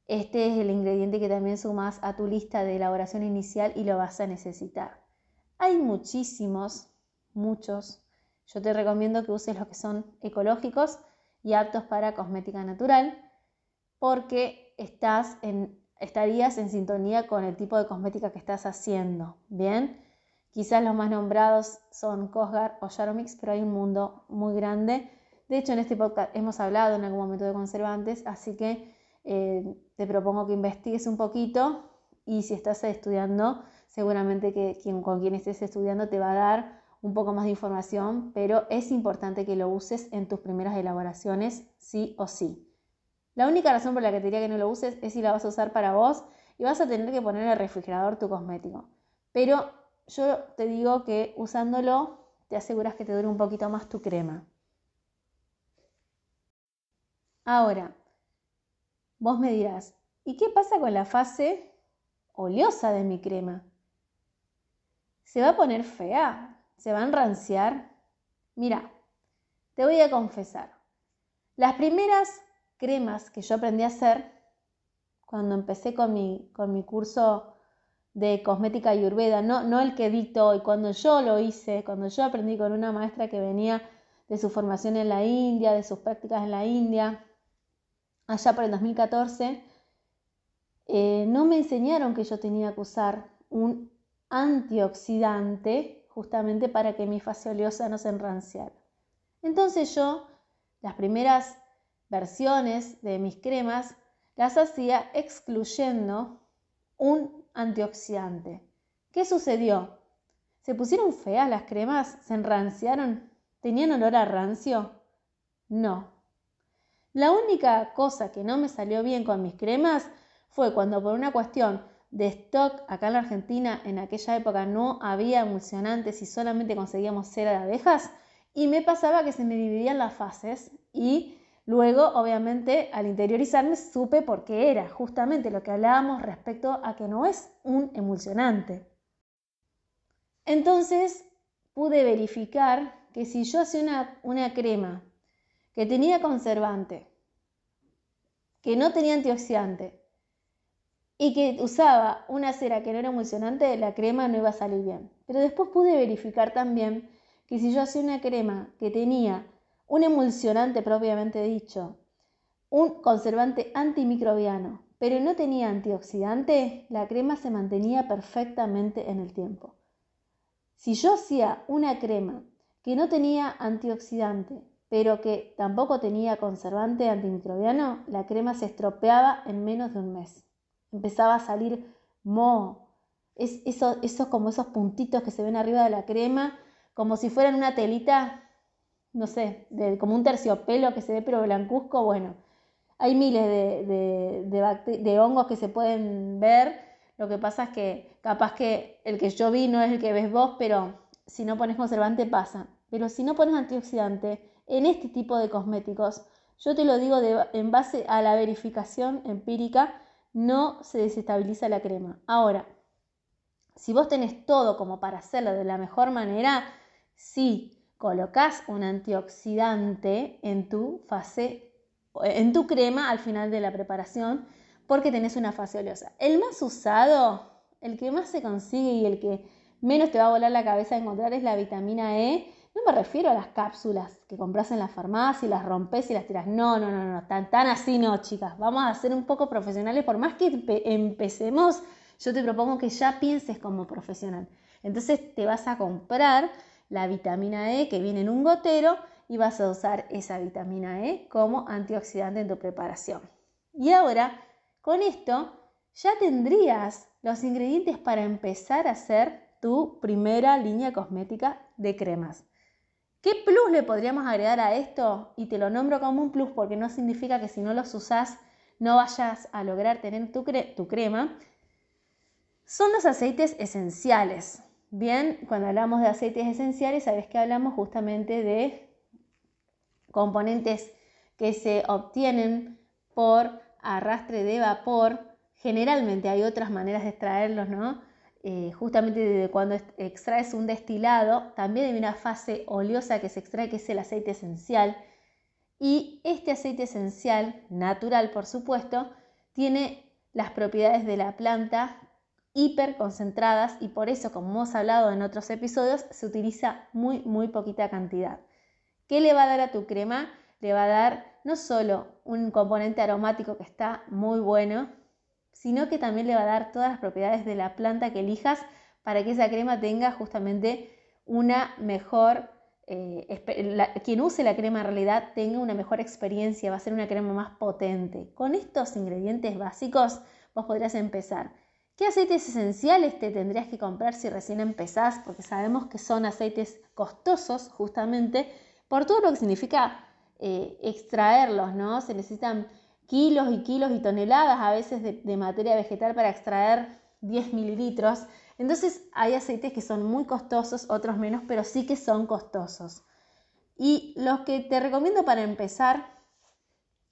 este 0.07 0.47
es 0.47 0.57
el 0.57 0.69
ingrediente 0.69 1.19
que 1.19 1.29
también 1.29 1.57
sumas 1.57 1.99
a 2.01 2.15
tu 2.15 2.27
lista 2.27 2.63
de 2.63 2.75
elaboración 2.75 3.23
inicial 3.23 3.71
y 3.75 3.83
lo 3.83 3.97
vas 3.97 4.19
a 4.19 4.27
necesitar. 4.27 5.01
Hay 5.57 5.77
muchísimos, 5.77 6.89
muchos. 7.33 8.03
Yo 8.47 8.61
te 8.61 8.73
recomiendo 8.73 9.23
que 9.23 9.31
uses 9.31 9.57
los 9.57 9.67
que 9.67 9.75
son 9.75 10.05
ecológicos 10.21 10.99
y 11.41 11.53
aptos 11.53 11.83
para 11.83 12.13
cosmética 12.13 12.63
natural, 12.63 13.17
porque 13.99 14.73
estás 14.77 15.37
en, 15.41 15.79
estarías 15.99 16.57
en 16.57 16.69
sintonía 16.69 17.27
con 17.27 17.45
el 17.45 17.55
tipo 17.55 17.77
de 17.77 17.87
cosmética 17.87 18.31
que 18.31 18.39
estás 18.39 18.65
haciendo. 18.65 19.37
Bien, 19.47 20.02
quizás 20.53 20.83
los 20.83 20.93
más 20.93 21.09
nombrados 21.09 21.79
son 21.91 22.27
Cosgar 22.27 22.77
o 22.79 22.87
Yaromix, 22.87 23.35
pero 23.35 23.53
hay 23.53 23.61
un 23.61 23.73
mundo 23.73 24.23
muy 24.29 24.55
grande. 24.55 25.09
De 25.49 25.57
hecho, 25.57 25.73
en 25.73 25.79
este 25.79 25.95
podcast 25.97 26.33
hemos 26.35 26.59
hablado 26.59 26.95
en 26.95 27.03
algún 27.03 27.21
momento 27.21 27.43
de 27.43 27.53
conservantes, 27.53 28.23
así 28.25 28.55
que 28.55 28.95
eh, 29.23 29.63
te 29.95 30.07
propongo 30.07 30.45
que 30.45 30.53
investigues 30.53 31.07
un 31.07 31.17
poquito 31.17 31.89
y 32.25 32.43
si 32.43 32.53
estás 32.53 32.83
estudiando, 32.83 33.63
seguramente 33.87 34.53
que 34.53 34.79
con 35.03 35.19
quien 35.19 35.35
estés 35.35 35.61
estudiando 35.61 36.07
te 36.07 36.19
va 36.19 36.31
a 36.31 36.35
dar 36.35 36.83
un 37.01 37.13
poco 37.13 37.33
más 37.33 37.45
de 37.45 37.49
información, 37.49 38.31
pero 38.33 38.65
es 38.69 38.91
importante 38.91 39.45
que 39.45 39.55
lo 39.55 39.67
uses 39.67 40.07
en 40.13 40.27
tus 40.27 40.39
primeras 40.39 40.77
elaboraciones, 40.77 41.65
sí 41.77 42.15
o 42.17 42.27
sí. 42.27 42.65
La 43.35 43.47
única 43.47 43.73
razón 43.73 43.93
por 43.93 44.03
la 44.03 44.11
que 44.11 44.19
te 44.19 44.25
diría 44.25 44.39
que 44.39 44.47
no 44.47 44.57
lo 44.57 44.69
uses 44.69 44.97
es 45.01 45.13
si 45.13 45.21
la 45.21 45.31
vas 45.31 45.43
a 45.43 45.49
usar 45.49 45.73
para 45.73 45.93
vos 45.93 46.23
y 46.57 46.63
vas 46.63 46.79
a 46.79 46.87
tener 46.87 47.11
que 47.11 47.21
poner 47.21 47.43
en 47.43 47.49
el 47.49 47.57
refrigerador 47.57 48.17
tu 48.17 48.29
cosmético. 48.29 48.87
Pero 49.31 49.71
yo 50.07 50.39
te 50.55 50.65
digo 50.65 51.03
que 51.03 51.33
usándolo 51.37 52.19
te 52.47 52.55
aseguras 52.55 52.95
que 52.95 53.05
te 53.05 53.13
dure 53.13 53.27
un 53.27 53.37
poquito 53.37 53.69
más 53.69 53.89
tu 53.89 54.01
crema. 54.01 54.45
Ahora, 57.45 57.95
vos 59.19 59.39
me 59.39 59.51
dirás, 59.51 59.95
¿y 60.23 60.37
qué 60.37 60.49
pasa 60.49 60.79
con 60.79 60.93
la 60.93 61.05
fase 61.05 61.73
oleosa 62.33 62.91
de 62.93 63.03
mi 63.03 63.19
crema? 63.19 63.63
¿Se 65.23 65.41
va 65.41 65.49
a 65.49 65.55
poner 65.55 65.83
fea? 65.83 66.61
¿Se 66.77 66.91
van 66.91 67.03
a 67.03 67.07
enranciar? 67.07 67.91
Mira, 68.55 68.91
te 69.73 69.83
voy 69.83 69.99
a 69.99 70.11
confesar. 70.11 70.71
Las 71.55 71.73
primeras 71.73 72.29
cremas 72.77 73.31
que 73.31 73.41
yo 73.41 73.55
aprendí 73.55 73.83
a 73.83 73.87
hacer 73.87 74.31
cuando 75.25 75.55
empecé 75.55 75.93
con 75.93 76.13
mi, 76.13 76.51
con 76.53 76.71
mi 76.71 76.83
curso 76.83 77.52
de 78.13 78.43
cosmética 78.43 78.91
ayurveda, 78.91 79.41
no, 79.41 79.63
no 79.63 79.81
el 79.81 79.95
que 79.95 80.09
dicto 80.09 80.47
hoy, 80.47 80.59
cuando 80.59 80.91
yo 80.91 81.21
lo 81.21 81.39
hice, 81.39 81.83
cuando 81.83 82.07
yo 82.07 82.23
aprendí 82.23 82.57
con 82.57 82.71
una 82.71 82.91
maestra 82.91 83.27
que 83.27 83.39
venía 83.39 83.81
de 84.27 84.37
su 84.37 84.49
formación 84.49 84.97
en 84.97 85.09
la 85.09 85.25
India, 85.25 85.73
de 85.73 85.83
sus 85.83 85.99
prácticas 85.99 86.43
en 86.43 86.51
la 86.51 86.65
India, 86.65 87.25
allá 88.27 88.53
por 88.53 88.63
el 88.63 88.71
2014, 88.71 89.63
eh, 90.87 91.25
no 91.27 91.45
me 91.45 91.57
enseñaron 91.57 92.13
que 92.13 92.23
yo 92.23 92.39
tenía 92.39 92.73
que 92.73 92.81
usar 92.81 93.29
un 93.49 93.91
antioxidante 94.29 96.05
justamente 96.09 96.69
para 96.69 96.95
que 96.95 97.05
mi 97.05 97.19
fase 97.19 97.49
oleosa 97.49 97.89
no 97.89 97.97
se 97.97 98.09
enranciara. 98.09 98.73
Entonces 99.41 99.93
yo, 99.95 100.27
las 100.81 100.93
primeras 100.93 101.57
versiones 102.09 103.01
de 103.01 103.17
mis 103.17 103.37
cremas, 103.37 103.95
las 104.35 104.57
hacía 104.57 105.09
excluyendo 105.13 106.39
un 106.97 107.42
antioxidante. 107.53 108.61
¿Qué 109.11 109.25
sucedió? 109.25 109.99
¿Se 110.61 110.75
pusieron 110.75 111.13
feas 111.13 111.49
las 111.49 111.63
cremas? 111.63 112.17
¿Se 112.23 112.33
enranciaron? 112.33 113.29
¿Tenían 113.59 113.91
olor 113.91 114.15
a 114.15 114.25
rancio? 114.25 114.91
No. 115.69 116.11
La 117.13 117.31
única 117.31 117.93
cosa 117.93 118.31
que 118.31 118.43
no 118.43 118.57
me 118.57 118.69
salió 118.69 119.03
bien 119.03 119.23
con 119.23 119.41
mis 119.41 119.53
cremas 119.53 120.09
fue 120.49 120.73
cuando 120.73 121.01
por 121.01 121.13
una 121.13 121.31
cuestión 121.31 121.83
de 122.11 122.27
stock 122.27 122.83
acá 122.87 123.07
en 123.07 123.13
la 123.13 123.19
Argentina 123.19 123.81
en 123.85 123.99
aquella 123.99 124.35
época 124.35 124.65
no 124.65 124.99
había 125.01 125.41
emulsionantes 125.41 126.21
y 126.21 126.25
solamente 126.25 126.75
conseguíamos 126.75 127.27
cera 127.27 127.51
de 127.51 127.57
abejas 127.57 128.11
y 128.53 128.67
me 128.67 128.81
pasaba 128.81 129.23
que 129.23 129.31
se 129.31 129.43
me 129.43 129.55
dividían 129.55 129.97
las 129.97 130.13
fases 130.13 130.71
y 130.91 131.37
luego 131.65 132.07
obviamente 132.09 132.89
al 132.93 133.07
interiorizarme 133.07 133.75
supe 133.75 134.21
por 134.21 134.43
qué 134.43 134.71
era 134.71 134.89
justamente 134.89 135.51
lo 135.51 135.63
que 135.63 135.71
hablábamos 135.71 136.21
respecto 136.21 136.79
a 136.83 136.95
que 136.95 137.07
no 137.07 137.25
es 137.25 137.49
un 137.63 137.91
emulsionante. 137.93 138.85
Entonces 140.45 141.25
pude 141.73 142.03
verificar 142.03 142.93
que 143.13 143.25
si 143.25 143.43
yo 143.43 143.61
hacía 143.61 144.17
una, 144.23 144.53
crema 144.53 145.03
que 145.73 145.85
tenía 145.85 146.21
conservante, 146.21 147.07
que 148.61 148.75
no 148.75 148.91
tenía 148.91 149.13
antioxidante, 149.13 149.99
y 151.17 151.33
que 151.33 151.57
usaba 151.61 152.25
una 152.27 152.53
cera 152.53 152.81
que 152.81 152.91
no 152.91 152.99
era 152.99 153.09
emulsionante, 153.09 153.77
la 153.77 153.93
crema 153.93 154.27
no 154.27 154.37
iba 154.37 154.49
a 154.49 154.53
salir 154.53 154.83
bien. 154.83 155.11
Pero 155.25 155.39
después 155.39 155.69
pude 155.69 155.95
verificar 155.95 156.53
también 156.53 157.09
que 157.47 157.59
si 157.59 157.73
yo 157.73 157.81
hacía 157.81 158.01
una 158.01 158.19
crema 158.19 158.73
que 158.79 158.89
tenía 158.89 159.45
un 159.87 160.03
emulsionante 160.03 160.81
propiamente 160.81 161.43
dicho, 161.43 161.97
un 162.69 163.01
conservante 163.01 163.71
antimicrobiano, 163.75 164.81
pero 164.97 165.19
no 165.19 165.35
tenía 165.35 165.69
antioxidante, 165.69 166.87
la 166.89 167.07
crema 167.07 167.35
se 167.35 167.51
mantenía 167.51 168.07
perfectamente 168.07 169.09
en 169.09 169.19
el 169.19 169.33
tiempo. 169.33 169.75
Si 170.75 170.95
yo 170.95 171.13
hacía 171.13 171.63
una 171.67 171.99
crema 171.99 172.43
que 172.83 172.95
no 172.95 173.09
tenía 173.09 173.55
antioxidante, 173.59 174.63
pero 174.89 175.21
que 175.21 175.53
tampoco 175.57 175.99
tenía 175.99 176.37
conservante 176.37 177.09
antimicrobiano, 177.09 178.03
la 178.07 178.25
crema 178.27 178.53
se 178.53 178.65
estropeaba 178.65 179.43
en 179.45 179.63
menos 179.63 179.93
de 179.93 179.99
un 179.99 180.13
mes 180.13 180.43
empezaba 180.93 181.35
a 181.35 181.39
salir 181.39 181.93
moho. 182.23 182.87
Es 183.35 183.61
eso, 183.65 183.97
eso 184.01 184.29
como 184.29 184.49
esos 184.49 184.67
puntitos 184.67 185.23
que 185.23 185.31
se 185.31 185.43
ven 185.43 185.55
arriba 185.55 185.83
de 185.83 185.89
la 185.89 186.05
crema, 186.05 186.57
como 186.93 187.17
si 187.17 187.29
fueran 187.29 187.55
una 187.55 187.75
telita, 187.75 188.43
no 189.13 189.27
sé, 189.27 189.67
de, 189.69 189.97
como 189.97 190.15
un 190.15 190.23
terciopelo 190.23 190.93
que 190.93 191.01
se 191.01 191.13
ve 191.13 191.21
pero 191.21 191.41
blancuzco. 191.41 192.03
Bueno, 192.03 192.35
hay 192.97 193.15
miles 193.15 193.45
de, 193.45 194.43
de, 194.47 194.97
de 194.99 195.19
hongos 195.19 195.47
que 195.47 195.55
se 195.55 195.69
pueden 195.69 196.39
ver. 196.39 196.79
Lo 197.17 197.27
que 197.29 197.37
pasa 197.37 197.65
es 197.65 197.69
que 197.69 198.17
capaz 198.21 198.53
que 198.53 198.99
el 199.05 199.19
que 199.19 199.29
yo 199.29 199.51
vi 199.51 199.67
no 199.67 199.81
es 199.81 199.91
el 199.91 199.99
que 199.99 200.13
ves 200.13 200.31
vos, 200.31 200.55
pero 200.57 200.95
si 201.27 201.45
no 201.45 201.57
pones 201.57 201.77
conservante 201.77 202.25
pasa. 202.25 202.67
Pero 202.89 203.09
si 203.09 203.23
no 203.23 203.35
pones 203.35 203.55
antioxidante 203.55 204.51
en 204.67 204.85
este 204.85 205.09
tipo 205.09 205.37
de 205.37 205.49
cosméticos, 205.49 206.25
yo 206.59 206.75
te 206.75 206.85
lo 206.85 206.97
digo 206.97 207.19
en 207.53 207.71
base 207.71 208.05
a 208.07 208.21
la 208.21 208.35
verificación 208.35 209.21
empírica 209.25 210.01
no 210.33 210.83
se 210.83 210.97
desestabiliza 210.97 211.69
la 211.69 211.81
crema. 211.81 212.19
Ahora, 212.25 212.65
si 213.75 213.93
vos 213.93 214.07
tenés 214.07 214.45
todo 214.45 214.77
como 214.77 214.99
para 214.99 215.19
hacerlo 215.19 215.53
de 215.53 215.63
la 215.63 215.77
mejor 215.77 216.11
manera, 216.11 216.63
sí 217.15 217.82
colocas 218.03 218.63
un 218.67 218.83
antioxidante 218.83 220.37
en 220.41 220.67
tu 220.67 220.99
fase, 221.07 221.71
en 222.21 222.51
tu 222.51 222.67
crema 222.67 223.09
al 223.09 223.19
final 223.19 223.49
de 223.49 223.61
la 223.61 223.71
preparación, 223.71 224.45
porque 224.87 225.09
tenés 225.09 225.37
una 225.37 225.53
fase 225.53 225.79
oleosa. 225.79 226.11
El 226.19 226.37
más 226.37 226.61
usado, 226.61 227.49
el 227.79 227.97
que 227.97 228.11
más 228.11 228.27
se 228.27 228.41
consigue 228.41 228.91
y 228.91 229.05
el 229.05 229.21
que 229.21 229.45
menos 229.79 230.11
te 230.11 230.17
va 230.17 230.25
a 230.25 230.31
volar 230.31 230.51
la 230.51 230.65
cabeza 230.65 230.95
a 230.95 230.97
encontrar 230.97 231.31
es 231.31 231.43
la 231.43 231.55
vitamina 231.55 232.19
E 232.19 232.53
no 232.75 232.81
me 232.85 232.91
refiero 232.91 233.29
a 233.29 233.33
las 233.33 233.47
cápsulas 233.47 234.19
que 234.27 234.35
compras 234.35 234.71
en 234.71 234.79
la 234.79 234.89
farmacia 234.89 235.45
y 235.45 235.49
las 235.49 235.63
rompes 235.63 236.09
y 236.09 236.13
las 236.13 236.25
tiras. 236.25 236.45
No, 236.45 236.77
no, 236.79 236.91
no, 236.91 237.05
no, 237.05 237.23
tan, 237.27 237.49
tan 237.49 237.67
así 237.67 237.99
no, 237.99 238.17
chicas. 238.17 238.57
Vamos 238.57 238.83
a 238.83 238.93
ser 238.95 239.13
un 239.13 239.23
poco 239.23 239.47
profesionales. 239.47 240.03
Por 240.03 240.17
más 240.17 240.33
que 240.33 240.63
empecemos, 240.85 241.83
yo 242.19 242.33
te 242.33 242.43
propongo 242.43 242.77
que 242.77 242.89
ya 242.89 243.19
pienses 243.21 243.59
como 243.59 243.87
profesional. 243.87 244.49
Entonces 244.81 245.35
te 245.35 245.45
vas 245.45 245.67
a 245.67 245.77
comprar 245.77 246.49
la 246.93 247.07
vitamina 247.07 247.73
E 247.73 247.89
que 247.89 247.99
viene 247.99 248.21
en 248.21 248.29
un 248.29 248.43
gotero 248.43 248.97
y 249.27 249.37
vas 249.37 249.59
a 249.59 249.67
usar 249.67 250.05
esa 250.11 250.37
vitamina 250.37 251.07
E 251.07 251.27
como 251.27 251.67
antioxidante 251.67 252.41
en 252.41 252.47
tu 252.47 252.59
preparación. 252.59 253.21
Y 253.73 253.91
ahora, 253.91 254.39
con 254.79 255.01
esto, 255.01 255.51
ya 255.95 256.11
tendrías 256.19 257.09
los 257.23 257.43
ingredientes 257.43 257.97
para 257.97 258.21
empezar 258.21 258.87
a 258.87 258.91
hacer 258.91 259.41
tu 259.59 259.99
primera 260.01 260.55
línea 260.59 260.93
cosmética 260.93 261.65
de 261.77 261.95
cremas. 261.95 262.45
¿Qué 263.21 263.31
plus 263.43 263.71
le 263.71 263.81
podríamos 263.81 264.27
agregar 264.27 264.59
a 264.59 264.75
esto? 264.75 265.33
Y 265.35 265.47
te 265.47 265.57
lo 265.57 265.71
nombro 265.71 265.99
como 265.99 266.21
un 266.21 266.31
plus 266.31 266.51
porque 266.51 266.75
no 266.75 266.89
significa 266.89 267.39
que 267.39 267.47
si 267.47 267.61
no 267.61 267.73
los 267.73 267.91
usás 267.95 268.37
no 268.77 268.97
vayas 268.97 269.49
a 269.51 269.63
lograr 269.63 269.99
tener 269.99 270.31
tu, 270.31 270.45
tu 270.75 270.87
crema. 270.87 271.39
Son 272.65 272.91
los 272.91 273.05
aceites 273.07 273.55
esenciales. 273.57 274.61
Bien, 274.95 275.39
cuando 275.47 275.65
hablamos 275.65 276.01
de 276.01 276.07
aceites 276.07 276.45
esenciales, 276.45 277.05
sabes 277.05 277.25
que 277.25 277.39
hablamos 277.39 277.73
justamente 277.73 278.43
de 278.43 278.95
componentes 280.11 280.91
que 281.35 281.53
se 281.53 281.83
obtienen 281.87 282.79
por 283.15 283.59
arrastre 283.81 284.43
de 284.43 284.59
vapor. 284.59 285.35
Generalmente 285.55 286.29
hay 286.29 286.43
otras 286.43 286.69
maneras 286.69 287.01
de 287.01 287.09
extraerlos, 287.09 287.69
¿no? 287.69 288.03
Eh, 288.43 288.71
justamente 288.73 289.19
de 289.19 289.49
cuando 289.49 289.79
extraes 289.97 290.53
un 290.53 290.67
destilado, 290.67 291.53
también 291.55 291.87
hay 291.87 291.97
una 291.97 292.13
fase 292.13 292.63
oleosa 292.67 293.19
que 293.19 293.29
se 293.29 293.39
extrae, 293.39 293.69
que 293.71 293.77
es 293.77 293.89
el 293.89 293.97
aceite 293.97 294.29
esencial. 294.29 294.95
Y 295.79 296.21
este 296.23 296.51
aceite 296.51 296.83
esencial, 296.83 297.65
natural 297.71 298.29
por 298.29 298.45
supuesto, 298.45 299.09
tiene 299.53 300.13
las 300.33 300.51
propiedades 300.51 301.03
de 301.03 301.17
la 301.17 301.35
planta 301.35 301.99
hiper 302.53 302.97
concentradas 302.97 303.77
y 303.79 303.89
por 303.89 304.09
eso, 304.09 304.31
como 304.31 304.49
hemos 304.51 304.75
hablado 304.75 305.11
en 305.11 305.21
otros 305.21 305.49
episodios, 305.49 306.05
se 306.11 306.25
utiliza 306.25 306.87
muy, 306.93 307.19
muy 307.21 307.47
poquita 307.47 307.89
cantidad. 307.89 308.39
¿Qué 309.07 309.21
le 309.21 309.33
va 309.33 309.43
a 309.43 309.47
dar 309.47 309.59
a 309.59 309.71
tu 309.71 309.85
crema? 309.85 310.29
Le 310.59 310.73
va 310.73 310.83
a 310.83 310.87
dar 310.87 311.33
no 311.43 311.55
solo 311.55 312.07
un 312.23 312.51
componente 312.51 313.01
aromático 313.01 313.57
que 313.57 313.63
está 313.63 314.03
muy 314.07 314.39
bueno, 314.39 314.89
sino 315.51 315.89
que 315.89 315.97
también 315.97 316.27
le 316.27 316.35
va 316.35 316.41
a 316.41 316.45
dar 316.45 316.71
todas 316.71 316.91
las 316.91 316.99
propiedades 316.99 317.45
de 317.45 317.55
la 317.55 317.75
planta 317.75 318.13
que 318.13 318.19
elijas 318.19 318.59
para 319.03 319.23
que 319.23 319.31
esa 319.31 319.49
crema 319.49 319.79
tenga 319.79 320.11
justamente 320.11 320.89
una 321.25 321.73
mejor, 321.77 322.49
eh, 322.87 324.01
quien 324.03 324.21
use 324.21 324.43
la 324.43 324.55
crema 324.55 324.79
en 324.79 324.85
realidad 324.85 325.31
tenga 325.35 325.59
una 325.59 325.73
mejor 325.73 325.99
experiencia, 325.99 326.69
va 326.69 326.77
a 326.77 326.79
ser 326.79 326.93
una 326.93 327.07
crema 327.07 327.33
más 327.33 327.57
potente. 327.57 328.33
Con 328.33 328.55
estos 328.55 328.95
ingredientes 328.95 329.57
básicos 329.57 330.21
vos 330.53 330.65
podrías 330.65 330.95
empezar. 330.95 331.51
¿Qué 331.95 332.07
aceites 332.07 332.49
esenciales 332.49 333.19
te 333.19 333.29
tendrías 333.29 333.67
que 333.67 333.77
comprar 333.77 334.15
si 334.15 334.27
recién 334.27 334.59
empezás? 334.59 335.19
Porque 335.23 335.43
sabemos 335.43 335.85
que 335.87 335.99
son 335.99 336.25
aceites 336.25 336.79
costosos 336.95 337.69
justamente 337.69 338.51
por 338.87 339.05
todo 339.05 339.21
lo 339.21 339.29
que 339.29 339.37
significa 339.37 340.03
eh, 340.39 340.79
extraerlos, 340.81 341.75
¿no? 341.75 342.01
Se 342.01 342.15
necesitan 342.15 342.67
kilos 343.05 343.51
y 343.51 343.61
kilos 343.61 343.91
y 343.91 343.99
toneladas 343.99 344.59
a 344.59 344.71
veces 344.71 345.03
de, 345.03 345.37
materia 345.37 345.75
vegetal 345.75 346.15
para 346.15 346.29
extraer 346.29 346.99
10 347.21 347.53
mililitros. 347.53 348.23
Entonces 348.57 349.03
hay 349.13 349.35
aceites 349.35 349.71
que 349.71 349.81
son 349.81 350.03
muy 350.03 350.25
costosos, 350.25 350.87
otros 350.89 351.17
menos, 351.17 351.43
pero 351.47 351.63
sí 351.63 351.85
que 351.85 351.95
son 351.95 352.25
costosos. 352.25 353.03
Y 353.77 354.15
los 354.17 354.39
que 354.41 354.61
te 354.61 354.79
recomiendo 354.79 355.23
para 355.25 355.43
empezar 355.43 356.07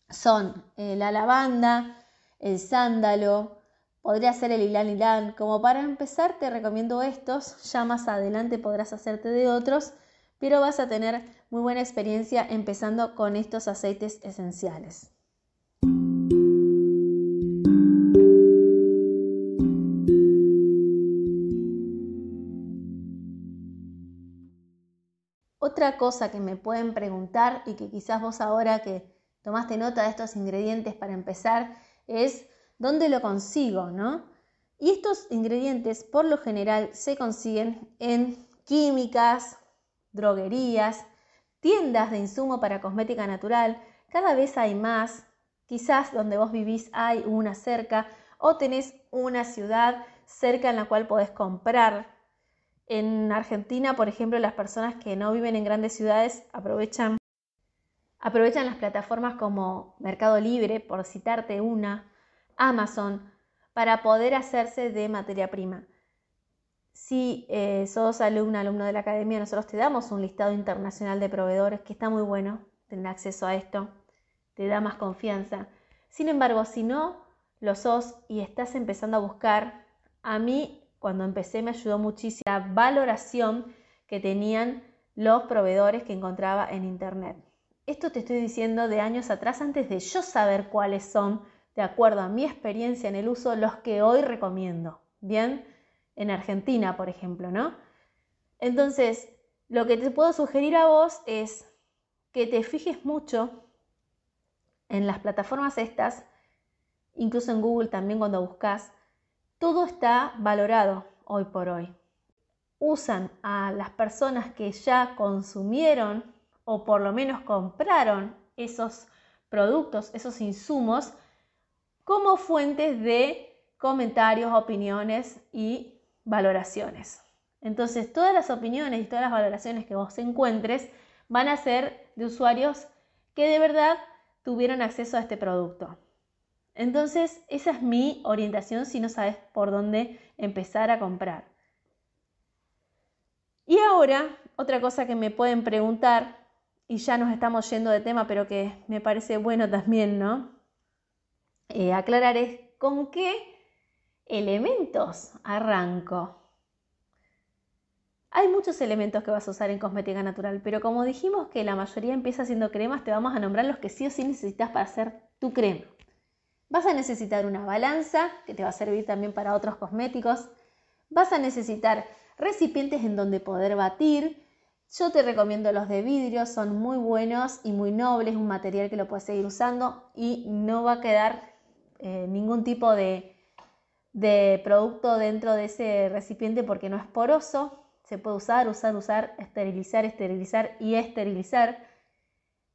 son 0.10 0.66
eh, 0.76 0.96
la 0.96 1.12
lavanda, 1.12 2.00
el 2.40 2.58
sándalo, 2.58 3.61
podría 4.02 4.34
ser 4.34 4.52
el 4.52 4.62
ilán 4.62 4.90
ilán. 4.90 5.34
Como 5.34 5.62
para 5.62 5.82
empezar 5.82 6.38
te 6.40 6.50
recomiendo 6.50 7.02
estos, 7.02 7.72
ya 7.72 7.86
más 7.86 8.08
adelante 8.08 8.58
podrás 8.58 8.94
hacerte 8.94 9.30
de 9.30 9.48
otros, 9.48 9.94
pero 10.40 10.60
vas 10.60 10.80
a 10.80 10.90
tener 10.90 11.24
muy 11.50 11.62
buena 11.62 11.82
experiencia 11.82 12.46
empezando 12.50 13.16
con 13.16 13.36
estos 13.36 13.68
aceites 13.68 14.20
esenciales. 14.24 15.12
Otra 25.64 25.98
cosa 25.98 26.32
que 26.32 26.40
me 26.40 26.56
pueden 26.56 26.94
preguntar 26.94 27.62
y 27.66 27.76
que 27.76 27.90
quizás 27.90 28.20
vos 28.20 28.42
ahora 28.42 28.80
que 28.80 29.16
tomaste 29.44 29.78
nota 29.78 30.04
de 30.04 30.10
estos 30.10 30.36
ingredientes 30.36 30.96
para 30.96 31.14
empezar 31.14 31.76
es 32.08 32.46
¿dónde 32.82 33.10
lo 33.10 33.22
consigo? 33.22 33.92
¿no? 33.92 34.24
Y 34.80 34.90
estos 34.90 35.28
ingredientes 35.30 36.04
por 36.04 36.26
lo 36.26 36.38
general 36.38 36.90
se 36.94 37.16
consiguen 37.16 37.88
en 38.00 38.48
químicas, 38.66 39.60
droguerías, 40.12 41.06
tiendas 41.60 42.10
de 42.12 42.18
insumo 42.18 42.60
para 42.60 42.82
cosmética 42.82 43.28
natural. 43.28 43.82
Cada 44.10 44.34
vez 44.34 44.58
hay 44.58 44.76
más. 44.76 45.26
Quizás 45.68 46.12
donde 46.12 46.38
vos 46.38 46.52
vivís 46.52 46.90
hay 46.92 47.24
una 47.26 47.56
cerca 47.56 48.08
o 48.40 48.58
tenés 48.58 48.96
una 49.12 49.46
ciudad 49.46 50.06
cerca 50.26 50.70
en 50.70 50.76
la 50.76 50.86
cual 50.86 51.08
podés 51.08 51.30
comprar 51.30 52.20
En 52.88 53.32
Argentina, 53.32 53.96
por 53.96 54.10
ejemplo, 54.10 54.38
las 54.40 54.52
personas 54.54 54.96
que 54.96 55.16
no 55.16 55.32
viven 55.32 55.56
en 55.56 55.64
grandes 55.64 55.94
ciudades 55.94 56.44
aprovechan, 56.52 57.18
aprovechan 58.20 58.66
las 58.66 58.76
plataformas 58.76 59.36
como 59.36 59.96
Mercado 60.00 60.42
Libre, 60.42 60.82
por 60.82 61.06
citarte 61.06 61.62
una, 61.62 62.11
Amazon, 62.62 63.28
para 63.74 64.04
poder 64.04 64.36
hacerse 64.36 64.92
de 64.92 65.10
materia 65.10 65.50
prima. 65.50 65.84
Si 66.94 67.48
eh, 67.50 67.88
sos 67.88 68.22
alumno, 68.22 68.60
alumno 68.60 68.86
de 68.86 68.94
la 68.94 69.00
academia, 69.00 69.40
nosotros 69.40 69.66
te 69.66 69.78
damos 69.78 70.12
un 70.12 70.22
listado 70.22 70.54
internacional 70.54 71.20
de 71.20 71.28
proveedores 71.28 71.82
que 71.82 71.94
está 71.94 72.12
muy 72.12 72.22
bueno 72.22 72.60
tener 72.88 73.08
acceso 73.08 73.48
a 73.48 73.56
esto, 73.56 73.90
te 74.54 74.68
da 74.68 74.80
más 74.80 74.96
confianza. 74.96 75.70
Sin 76.10 76.30
embargo, 76.30 76.64
si 76.66 76.84
no 76.84 77.26
lo 77.62 77.74
sos 77.74 78.14
y 78.28 78.42
estás 78.42 78.76
empezando 78.76 79.18
a 79.18 79.22
buscar, 79.22 79.84
a 80.22 80.38
mí 80.38 80.88
cuando 81.00 81.24
empecé 81.24 81.64
me 81.64 81.72
ayudó 81.72 81.98
muchísimo 81.98 82.44
la 82.46 82.60
valoración 82.60 83.74
que 84.06 84.20
tenían 84.20 84.84
los 85.16 85.44
proveedores 85.44 86.04
que 86.04 86.14
encontraba 86.14 86.70
en 86.70 86.86
Internet. 86.86 87.38
Esto 87.88 88.12
te 88.12 88.20
estoy 88.20 88.40
diciendo 88.40 88.88
de 88.88 89.02
años 89.02 89.32
atrás, 89.32 89.62
antes 89.62 89.90
de 89.90 90.00
yo 90.00 90.22
saber 90.22 90.70
cuáles 90.70 91.04
son, 91.12 91.42
de 91.76 91.82
acuerdo 91.82 92.22
a 92.22 92.30
mi 92.30 92.46
experiencia 92.46 93.10
en 93.10 93.16
el 93.16 93.30
uso, 93.30 93.56
los 93.56 93.76
que 93.78 94.02
hoy 94.02 94.22
recomiendo. 94.22 95.02
Bien, 95.22 95.66
en 96.16 96.30
Argentina, 96.30 96.98
por 96.98 97.10
ejemplo, 97.10 97.52
¿no? 97.52 97.76
Entonces, 98.60 99.30
lo 99.70 99.88
que 99.88 99.98
te 99.98 100.12
puedo 100.12 100.34
sugerir 100.34 100.76
a 100.76 100.88
vos 100.88 101.22
es 101.26 101.66
que 102.32 102.48
te 102.48 102.64
fijes 102.64 103.06
mucho 103.06 103.64
en 104.90 105.08
las 105.08 105.20
plataformas 105.20 105.78
estas, 105.78 106.26
incluso 107.16 107.52
en 107.52 107.62
Google 107.62 107.88
también 107.88 108.20
cuando 108.20 108.42
buscas, 108.42 108.92
todo 109.58 109.86
está 109.86 110.34
valorado 110.38 111.06
hoy 111.26 111.46
por 111.46 111.70
hoy. 111.70 111.96
Usan 112.80 113.32
a 113.44 113.72
las 113.72 113.92
personas 113.92 114.54
que 114.54 114.72
ya 114.72 115.16
consumieron 115.16 116.24
o 116.66 116.84
por 116.84 117.02
lo 117.02 117.14
menos 117.14 117.42
compraron 117.42 118.36
esos 118.58 119.08
productos, 119.50 120.12
esos 120.14 120.42
insumos, 120.42 121.14
como 122.04 122.38
fuentes 122.38 123.02
de 123.02 123.58
comentarios, 123.78 124.54
opiniones 124.54 125.40
y 125.52 126.00
valoraciones. 126.24 127.22
Entonces, 127.62 128.12
todas 128.12 128.34
las 128.34 128.50
opiniones 128.50 129.02
y 129.02 129.06
todas 129.06 129.24
las 129.24 129.32
valoraciones 129.32 129.86
que 129.86 129.96
vos 129.96 130.18
encuentres 130.18 130.90
van 131.30 131.48
a 131.48 131.58
ser 131.58 132.12
de 132.16 132.26
usuarios 132.26 132.88
que 133.36 133.48
de 133.48 133.60
verdad 133.60 133.98
tuvieron 134.44 134.82
acceso 134.82 135.18
a 135.18 135.22
este 135.22 135.38
producto. 135.38 135.98
Entonces, 136.74 137.44
esa 137.48 137.72
es 137.72 137.82
mi 137.82 138.22
orientación 138.24 138.86
si 138.86 139.00
no 139.00 139.10
sabes 139.10 139.36
por 139.54 139.72
dónde 139.72 140.20
empezar 140.38 140.90
a 140.90 141.00
comprar. 141.00 141.46
Y 143.66 143.78
ahora, 143.80 144.38
otra 144.56 144.82
cosa 144.82 145.06
que 145.06 145.16
me 145.16 145.32
pueden 145.32 145.64
preguntar, 145.64 146.38
y 146.88 146.98
ya 146.98 147.18
nos 147.18 147.32
estamos 147.32 147.70
yendo 147.70 147.90
de 147.90 148.02
tema, 148.02 148.28
pero 148.28 148.48
que 148.48 148.74
me 148.88 149.00
parece 149.00 149.38
bueno 149.38 149.70
también, 149.70 150.20
¿no? 150.20 150.50
Eh, 151.74 151.94
aclarar 151.94 152.36
es 152.36 152.60
con 152.78 153.12
qué 153.12 153.34
elementos 154.26 155.32
arranco. 155.44 156.38
Hay 158.30 158.48
muchos 158.48 158.80
elementos 158.82 159.24
que 159.24 159.32
vas 159.32 159.48
a 159.48 159.52
usar 159.52 159.70
en 159.70 159.80
cosmética 159.80 160.24
natural, 160.24 160.62
pero 160.64 160.82
como 160.82 161.04
dijimos 161.04 161.48
que 161.50 161.64
la 161.64 161.76
mayoría 161.76 162.14
empieza 162.14 162.44
haciendo 162.44 162.72
cremas, 162.72 163.04
te 163.04 163.12
vamos 163.12 163.36
a 163.36 163.40
nombrar 163.40 163.66
los 163.66 163.78
que 163.78 163.90
sí 163.90 164.08
o 164.08 164.10
sí 164.10 164.24
necesitas 164.24 164.70
para 164.70 164.86
hacer 164.86 165.22
tu 165.40 165.54
crema. 165.54 165.86
Vas 166.70 166.86
a 166.86 166.94
necesitar 166.94 167.46
una 167.46 167.66
balanza, 167.66 168.30
que 168.46 168.54
te 168.54 168.64
va 168.64 168.70
a 168.70 168.74
servir 168.74 169.06
también 169.06 169.34
para 169.34 169.56
otros 169.56 169.76
cosméticos. 169.76 170.50
Vas 171.10 171.34
a 171.34 171.38
necesitar 171.38 172.06
recipientes 172.38 173.04
en 173.04 173.18
donde 173.18 173.42
poder 173.42 173.76
batir. 173.76 174.46
Yo 174.98 175.12
te 175.12 175.24
recomiendo 175.24 175.72
los 175.72 175.88
de 175.88 176.02
vidrio, 176.02 176.46
son 176.46 176.78
muy 176.78 176.98
buenos 176.98 177.60
y 177.64 177.72
muy 177.72 177.92
nobles, 177.92 178.36
un 178.36 178.48
material 178.48 178.90
que 178.90 178.98
lo 178.98 179.08
puedes 179.08 179.26
seguir 179.26 179.46
usando 179.46 180.10
y 180.16 180.46
no 180.48 180.84
va 180.84 180.94
a 180.94 181.02
quedar 181.02 181.51
eh, 182.02 182.26
ningún 182.28 182.64
tipo 182.64 182.94
de, 182.96 183.36
de 184.14 184.62
producto 184.64 185.18
dentro 185.18 185.54
de 185.54 185.66
ese 185.66 186.10
recipiente 186.10 186.64
porque 186.64 186.90
no 186.90 186.98
es 186.98 187.06
poroso 187.06 187.82
se 188.12 188.18
puede 188.18 188.36
usar, 188.36 188.68
usar, 188.68 188.94
usar, 188.94 189.36
esterilizar, 189.38 190.04
esterilizar 190.04 190.76
y 190.82 190.96
esterilizar. 190.96 191.88